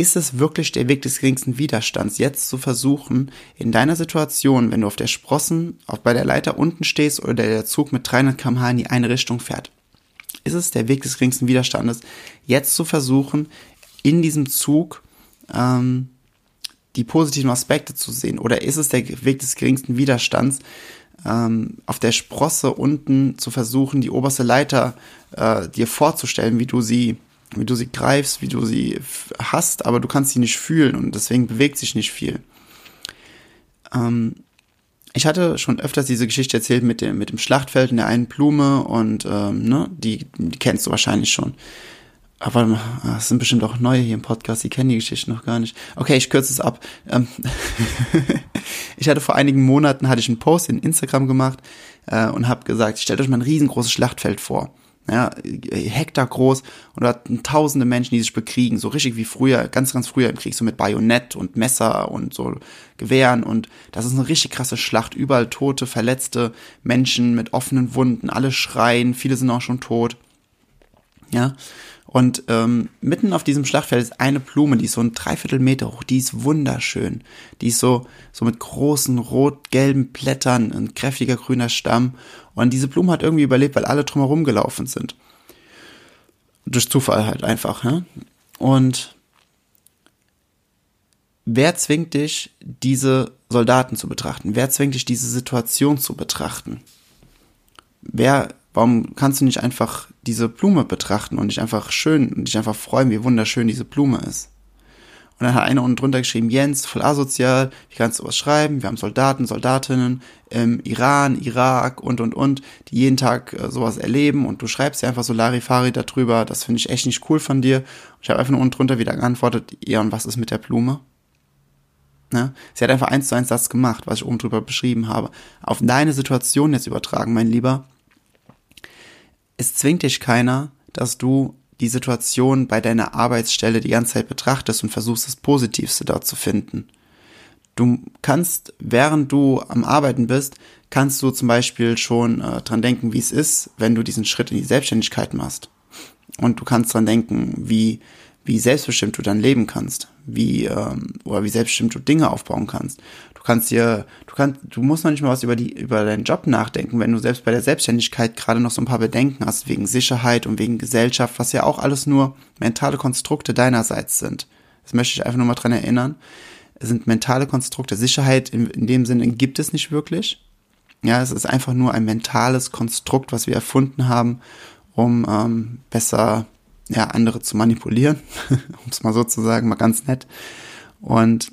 ist 0.00 0.16
es 0.16 0.38
wirklich 0.38 0.72
der 0.72 0.88
Weg 0.88 1.02
des 1.02 1.18
geringsten 1.18 1.58
Widerstands, 1.58 2.16
jetzt 2.16 2.48
zu 2.48 2.56
versuchen, 2.56 3.30
in 3.56 3.70
deiner 3.70 3.96
Situation, 3.96 4.72
wenn 4.72 4.80
du 4.80 4.86
auf 4.86 4.96
der 4.96 5.08
Sprossen, 5.08 5.78
auch 5.86 5.98
bei 5.98 6.14
der 6.14 6.24
Leiter 6.24 6.58
unten 6.58 6.84
stehst 6.84 7.22
oder 7.22 7.34
der 7.34 7.66
Zug 7.66 7.92
mit 7.92 8.10
300 8.10 8.38
km/h 8.38 8.70
in 8.70 8.76
die 8.78 8.86
eine 8.86 9.10
Richtung 9.10 9.40
fährt, 9.40 9.70
ist 10.42 10.54
es 10.54 10.70
der 10.70 10.88
Weg 10.88 11.02
des 11.02 11.18
geringsten 11.18 11.48
Widerstandes, 11.48 12.00
jetzt 12.46 12.74
zu 12.76 12.86
versuchen, 12.86 13.48
in 14.02 14.22
diesem 14.22 14.48
Zug 14.48 15.02
ähm, 15.54 16.08
die 16.96 17.04
positiven 17.04 17.50
Aspekte 17.50 17.94
zu 17.94 18.12
sehen? 18.12 18.38
Oder 18.38 18.62
ist 18.62 18.76
es 18.76 18.88
der 18.88 19.06
Weg 19.24 19.38
des 19.40 19.54
geringsten 19.54 19.96
Widerstands, 19.96 20.58
ähm, 21.24 21.78
auf 21.86 21.98
der 21.98 22.12
Sprosse 22.12 22.72
unten 22.72 23.38
zu 23.38 23.50
versuchen, 23.50 24.00
die 24.00 24.10
oberste 24.10 24.42
Leiter 24.42 24.94
äh, 25.36 25.68
dir 25.68 25.86
vorzustellen, 25.86 26.58
wie 26.58 26.66
du 26.66 26.80
sie 26.80 27.16
wie 27.56 27.64
du 27.64 27.74
sie 27.74 27.90
greifst, 27.90 28.42
wie 28.42 28.48
du 28.48 28.64
sie 28.64 29.00
hast, 29.40 29.84
aber 29.86 30.00
du 30.00 30.08
kannst 30.08 30.32
sie 30.32 30.38
nicht 30.38 30.58
fühlen 30.58 30.94
und 30.94 31.14
deswegen 31.14 31.48
bewegt 31.48 31.78
sich 31.78 31.94
nicht 31.94 32.12
viel. 32.12 32.38
Ähm, 33.92 34.36
ich 35.12 35.26
hatte 35.26 35.58
schon 35.58 35.80
öfters 35.80 36.06
diese 36.06 36.26
Geschichte 36.26 36.58
erzählt 36.58 36.84
mit 36.84 37.00
dem, 37.00 37.18
mit 37.18 37.30
dem 37.30 37.38
Schlachtfeld 37.38 37.90
und 37.90 37.96
der 37.96 38.06
einen 38.06 38.26
Blume 38.26 38.84
und 38.84 39.26
ähm, 39.28 39.64
ne, 39.64 39.90
die, 39.90 40.26
die 40.38 40.58
kennst 40.58 40.86
du 40.86 40.90
wahrscheinlich 40.90 41.32
schon. 41.32 41.54
Aber 42.42 42.80
ah, 43.02 43.16
es 43.18 43.28
sind 43.28 43.38
bestimmt 43.38 43.62
auch 43.62 43.78
neue 43.78 44.00
hier 44.00 44.14
im 44.14 44.22
Podcast, 44.22 44.64
die 44.64 44.70
kennen 44.70 44.88
die 44.88 44.96
Geschichte 44.96 45.30
noch 45.30 45.44
gar 45.44 45.58
nicht. 45.58 45.76
Okay, 45.94 46.16
ich 46.16 46.30
kürze 46.30 46.50
es 46.50 46.58
ab. 46.58 46.80
Ähm 47.08 47.28
ich 48.96 49.10
hatte 49.10 49.20
vor 49.20 49.34
einigen 49.34 49.62
Monaten 49.62 50.08
hatte 50.08 50.20
ich 50.20 50.28
einen 50.28 50.38
Post 50.38 50.70
in 50.70 50.78
Instagram 50.78 51.28
gemacht 51.28 51.58
äh, 52.06 52.28
und 52.28 52.48
habe 52.48 52.64
gesagt, 52.64 52.98
stellt 52.98 53.20
euch 53.20 53.28
mal 53.28 53.36
ein 53.36 53.42
riesengroßes 53.42 53.92
Schlachtfeld 53.92 54.40
vor. 54.40 54.72
Ja, 55.10 55.30
Hektar 55.72 56.26
groß 56.26 56.62
und 56.94 57.02
da 57.02 57.08
hatten 57.08 57.42
tausende 57.42 57.84
Menschen, 57.84 58.14
die 58.14 58.20
sich 58.20 58.32
bekriegen, 58.32 58.78
so 58.78 58.88
richtig 58.88 59.16
wie 59.16 59.24
früher, 59.24 59.66
ganz, 59.68 59.92
ganz 59.92 60.06
früher 60.06 60.30
im 60.30 60.36
Krieg, 60.36 60.54
so 60.54 60.64
mit 60.64 60.76
Bajonett 60.76 61.36
und 61.36 61.56
Messer 61.56 62.10
und 62.10 62.32
so 62.32 62.54
Gewehren. 62.96 63.42
Und 63.42 63.68
das 63.92 64.06
ist 64.06 64.12
eine 64.12 64.28
richtig 64.28 64.52
krasse 64.52 64.76
Schlacht, 64.76 65.14
überall 65.14 65.50
tote, 65.50 65.86
verletzte 65.86 66.52
Menschen 66.84 67.34
mit 67.34 67.52
offenen 67.52 67.94
Wunden, 67.94 68.30
alle 68.30 68.52
schreien, 68.52 69.12
viele 69.12 69.36
sind 69.36 69.50
auch 69.50 69.62
schon 69.62 69.80
tot, 69.80 70.16
ja, 71.32 71.54
und 72.10 72.42
ähm, 72.48 72.88
mitten 73.00 73.32
auf 73.32 73.44
diesem 73.44 73.64
Schlachtfeld 73.64 74.02
ist 74.02 74.20
eine 74.20 74.40
Blume, 74.40 74.76
die 74.76 74.86
ist 74.86 74.94
so 74.94 75.00
ein 75.00 75.12
Dreiviertelmeter 75.12 75.92
hoch, 75.92 76.02
die 76.02 76.18
ist 76.18 76.42
wunderschön. 76.42 77.22
Die 77.60 77.68
ist 77.68 77.78
so, 77.78 78.04
so 78.32 78.44
mit 78.44 78.58
großen 78.58 79.16
rot-gelben 79.18 80.08
Blättern, 80.08 80.72
ein 80.72 80.94
kräftiger 80.94 81.36
grüner 81.36 81.68
Stamm. 81.68 82.14
Und 82.56 82.70
diese 82.70 82.88
Blume 82.88 83.12
hat 83.12 83.22
irgendwie 83.22 83.44
überlebt, 83.44 83.76
weil 83.76 83.84
alle 83.84 84.02
drumherum 84.02 84.42
gelaufen 84.42 84.86
sind. 84.86 85.14
Durch 86.66 86.90
Zufall 86.90 87.26
halt 87.26 87.44
einfach. 87.44 87.84
Ne? 87.84 88.04
Und 88.58 89.14
wer 91.44 91.76
zwingt 91.76 92.14
dich, 92.14 92.50
diese 92.58 93.30
Soldaten 93.50 93.94
zu 93.94 94.08
betrachten? 94.08 94.56
Wer 94.56 94.68
zwingt 94.70 94.96
dich, 94.96 95.04
diese 95.04 95.30
Situation 95.30 95.96
zu 95.96 96.14
betrachten? 96.14 96.80
Wer 98.02 98.48
Warum 98.72 99.14
kannst 99.16 99.40
du 99.40 99.44
nicht 99.44 99.62
einfach 99.62 100.08
diese 100.22 100.48
Blume 100.48 100.84
betrachten 100.84 101.38
und 101.38 101.48
dich 101.48 101.60
einfach 101.60 101.90
schön 101.90 102.32
und 102.32 102.44
dich 102.46 102.56
einfach 102.56 102.76
freuen, 102.76 103.10
wie 103.10 103.24
wunderschön 103.24 103.66
diese 103.66 103.84
Blume 103.84 104.18
ist? 104.18 104.50
Und 105.40 105.46
dann 105.46 105.54
hat 105.54 105.64
einer 105.64 105.82
unten 105.82 105.96
drunter 105.96 106.18
geschrieben, 106.18 106.50
Jens, 106.50 106.84
voll 106.84 107.00
asozial, 107.00 107.70
wie 107.88 107.96
kannst 107.96 108.18
du 108.18 108.24
was 108.24 108.36
schreiben? 108.36 108.82
Wir 108.82 108.88
haben 108.88 108.98
Soldaten, 108.98 109.46
Soldatinnen 109.46 110.20
im 110.50 110.80
Iran, 110.80 111.40
Irak 111.40 112.02
und, 112.02 112.20
und, 112.20 112.34
und, 112.34 112.60
die 112.88 112.96
jeden 112.96 113.16
Tag 113.16 113.54
äh, 113.54 113.70
sowas 113.70 113.96
erleben 113.96 114.44
und 114.46 114.60
du 114.60 114.66
schreibst 114.66 115.00
ja 115.00 115.08
einfach 115.08 115.24
so 115.24 115.32
Larifari 115.32 115.92
darüber, 115.92 116.44
das 116.44 116.64
finde 116.64 116.78
ich 116.78 116.90
echt 116.90 117.06
nicht 117.06 117.28
cool 117.30 117.40
von 117.40 117.62
dir. 117.62 117.78
Und 117.78 118.18
ich 118.20 118.28
habe 118.28 118.38
einfach 118.38 118.52
nur 118.52 118.60
unten 118.60 118.76
drunter 118.76 118.98
wieder 118.98 119.16
geantwortet, 119.16 119.78
und 119.88 120.12
was 120.12 120.26
ist 120.26 120.36
mit 120.36 120.50
der 120.50 120.58
Blume? 120.58 121.00
Ne? 122.32 122.52
Sie 122.74 122.84
hat 122.84 122.90
einfach 122.90 123.08
eins 123.08 123.28
zu 123.28 123.34
eins 123.34 123.48
das 123.48 123.70
gemacht, 123.70 124.06
was 124.06 124.18
ich 124.18 124.26
oben 124.26 124.36
drüber 124.36 124.60
beschrieben 124.60 125.08
habe. 125.08 125.30
Auf 125.62 125.78
deine 125.80 126.12
Situation 126.12 126.74
jetzt 126.74 126.86
übertragen, 126.86 127.32
mein 127.32 127.48
Lieber. 127.48 127.86
Es 129.60 129.74
zwingt 129.74 130.04
dich 130.04 130.20
keiner, 130.20 130.70
dass 130.94 131.18
du 131.18 131.54
die 131.80 131.88
Situation 131.88 132.66
bei 132.66 132.80
deiner 132.80 133.12
Arbeitsstelle 133.12 133.82
die 133.82 133.90
ganze 133.90 134.14
Zeit 134.14 134.26
betrachtest 134.26 134.82
und 134.82 134.88
versuchst 134.88 135.26
das 135.26 135.36
Positivste 135.36 136.06
dort 136.06 136.26
zu 136.26 136.34
finden. 136.34 136.88
Du 137.76 137.98
kannst, 138.22 138.72
während 138.78 139.30
du 139.30 139.60
am 139.68 139.84
Arbeiten 139.84 140.28
bist, 140.28 140.54
kannst 140.88 141.20
du 141.20 141.30
zum 141.30 141.46
Beispiel 141.46 141.98
schon 141.98 142.40
äh, 142.40 142.62
dran 142.62 142.80
denken, 142.80 143.12
wie 143.12 143.18
es 143.18 143.32
ist, 143.32 143.68
wenn 143.76 143.94
du 143.94 144.02
diesen 144.02 144.24
Schritt 144.24 144.50
in 144.50 144.56
die 144.56 144.64
Selbstständigkeit 144.64 145.34
machst. 145.34 145.68
Und 146.38 146.58
du 146.58 146.64
kannst 146.64 146.94
dran 146.94 147.04
denken, 147.04 147.52
wie, 147.58 148.00
wie 148.46 148.58
selbstbestimmt 148.58 149.18
du 149.18 149.20
dann 149.20 149.40
leben 149.40 149.66
kannst, 149.66 150.08
wie, 150.24 150.64
ähm, 150.64 151.12
oder 151.24 151.44
wie 151.44 151.50
selbstbestimmt 151.50 151.94
du 151.94 151.98
Dinge 151.98 152.30
aufbauen 152.30 152.66
kannst. 152.66 153.02
Du 153.40 153.44
kannst 153.44 153.70
dir, 153.70 154.04
du 154.26 154.34
kannst, 154.34 154.60
du 154.64 154.82
musst 154.82 155.02
noch 155.02 155.10
nicht 155.10 155.22
mal 155.22 155.30
was 155.30 155.42
über 155.42 155.56
die, 155.56 155.72
über 155.72 156.04
deinen 156.04 156.24
Job 156.24 156.46
nachdenken, 156.46 157.00
wenn 157.00 157.10
du 157.10 157.18
selbst 157.18 157.42
bei 157.42 157.50
der 157.50 157.62
Selbstständigkeit 157.62 158.36
gerade 158.36 158.60
noch 158.60 158.70
so 158.70 158.82
ein 158.82 158.84
paar 158.84 158.98
Bedenken 158.98 159.46
hast, 159.46 159.66
wegen 159.66 159.86
Sicherheit 159.86 160.46
und 160.46 160.58
wegen 160.58 160.76
Gesellschaft, 160.76 161.38
was 161.38 161.52
ja 161.52 161.62
auch 161.62 161.78
alles 161.78 162.06
nur 162.06 162.36
mentale 162.58 162.98
Konstrukte 162.98 163.54
deinerseits 163.54 164.18
sind. 164.18 164.46
Das 164.82 164.92
möchte 164.92 165.14
ich 165.14 165.24
einfach 165.24 165.38
nur 165.38 165.46
mal 165.46 165.54
dran 165.54 165.72
erinnern. 165.72 166.16
Es 166.74 166.88
sind 166.88 167.06
mentale 167.06 167.46
Konstrukte. 167.46 167.96
Sicherheit 167.96 168.50
in, 168.50 168.66
in 168.66 168.86
dem 168.86 169.06
Sinne 169.06 169.26
gibt 169.28 169.58
es 169.58 169.72
nicht 169.72 169.90
wirklich. 169.90 170.44
Ja, 171.02 171.22
es 171.22 171.30
ist 171.30 171.46
einfach 171.46 171.72
nur 171.72 171.94
ein 171.94 172.04
mentales 172.04 172.72
Konstrukt, 172.72 173.32
was 173.32 173.46
wir 173.46 173.54
erfunden 173.54 174.06
haben, 174.06 174.40
um 174.94 175.24
ähm, 175.26 175.78
besser 175.88 176.44
ja, 176.88 177.04
andere 177.04 177.40
zu 177.40 177.56
manipulieren, 177.56 178.20
um 178.50 178.90
es 178.90 179.02
mal 179.02 179.14
so 179.14 179.24
zu 179.24 179.40
sagen, 179.40 179.66
mal 179.66 179.76
ganz 179.76 180.06
nett. 180.06 180.26
Und 181.00 181.52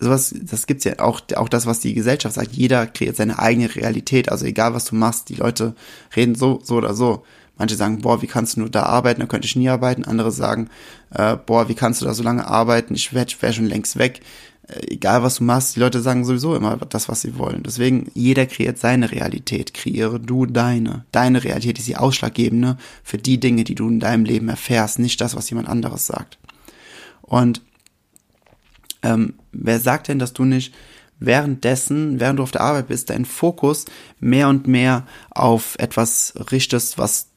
sowas, 0.00 0.34
das 0.40 0.66
gibt's 0.66 0.84
ja 0.84 0.98
auch, 0.98 1.20
auch 1.36 1.48
das, 1.48 1.66
was 1.66 1.80
die 1.80 1.94
Gesellschaft 1.94 2.34
sagt. 2.34 2.52
Jeder 2.52 2.86
kreiert 2.86 3.16
seine 3.16 3.38
eigene 3.38 3.74
Realität. 3.74 4.30
Also 4.30 4.46
egal, 4.46 4.74
was 4.74 4.86
du 4.86 4.96
machst, 4.96 5.28
die 5.28 5.36
Leute 5.36 5.74
reden 6.16 6.34
so, 6.34 6.60
so 6.62 6.76
oder 6.76 6.94
so. 6.94 7.24
Manche 7.58 7.76
sagen, 7.76 8.00
boah, 8.00 8.22
wie 8.22 8.26
kannst 8.26 8.56
du 8.56 8.60
nur 8.60 8.70
da 8.70 8.84
arbeiten, 8.84 9.20
da 9.20 9.26
könnte 9.26 9.46
ich 9.46 9.54
nie 9.54 9.68
arbeiten. 9.68 10.04
Andere 10.04 10.32
sagen, 10.32 10.70
äh, 11.10 11.36
boah, 11.36 11.68
wie 11.68 11.74
kannst 11.74 12.00
du 12.00 12.06
da 12.06 12.14
so 12.14 12.22
lange 12.22 12.46
arbeiten, 12.46 12.94
ich 12.94 13.12
wäre 13.12 13.26
wär 13.40 13.52
schon 13.52 13.66
längst 13.66 13.98
weg. 13.98 14.22
Äh, 14.66 14.94
egal, 14.94 15.22
was 15.22 15.36
du 15.36 15.44
machst, 15.44 15.76
die 15.76 15.80
Leute 15.80 16.00
sagen 16.00 16.24
sowieso 16.24 16.56
immer 16.56 16.78
das, 16.78 17.10
was 17.10 17.20
sie 17.20 17.36
wollen. 17.36 17.62
Deswegen, 17.62 18.10
jeder 18.14 18.46
kreiert 18.46 18.78
seine 18.78 19.12
Realität. 19.12 19.74
Kreiere 19.74 20.18
du 20.18 20.46
deine. 20.46 21.04
Deine 21.12 21.44
Realität 21.44 21.78
ist 21.78 21.88
die 21.88 21.98
ausschlaggebende 21.98 22.78
für 23.04 23.18
die 23.18 23.38
Dinge, 23.38 23.64
die 23.64 23.74
du 23.74 23.88
in 23.88 24.00
deinem 24.00 24.24
Leben 24.24 24.48
erfährst, 24.48 24.98
nicht 24.98 25.20
das, 25.20 25.36
was 25.36 25.50
jemand 25.50 25.68
anderes 25.68 26.06
sagt. 26.06 26.38
Und 27.20 27.60
ähm, 29.02 29.34
wer 29.52 29.80
sagt 29.80 30.08
denn, 30.08 30.18
dass 30.18 30.32
du 30.32 30.44
nicht 30.44 30.74
währenddessen, 31.18 32.18
während 32.18 32.38
du 32.38 32.42
auf 32.42 32.50
der 32.50 32.62
Arbeit 32.62 32.88
bist, 32.88 33.10
deinen 33.10 33.26
Fokus 33.26 33.84
mehr 34.18 34.48
und 34.48 34.66
mehr 34.66 35.06
auf 35.30 35.76
etwas 35.78 36.34
richtest, 36.50 36.98
was, 36.98 37.28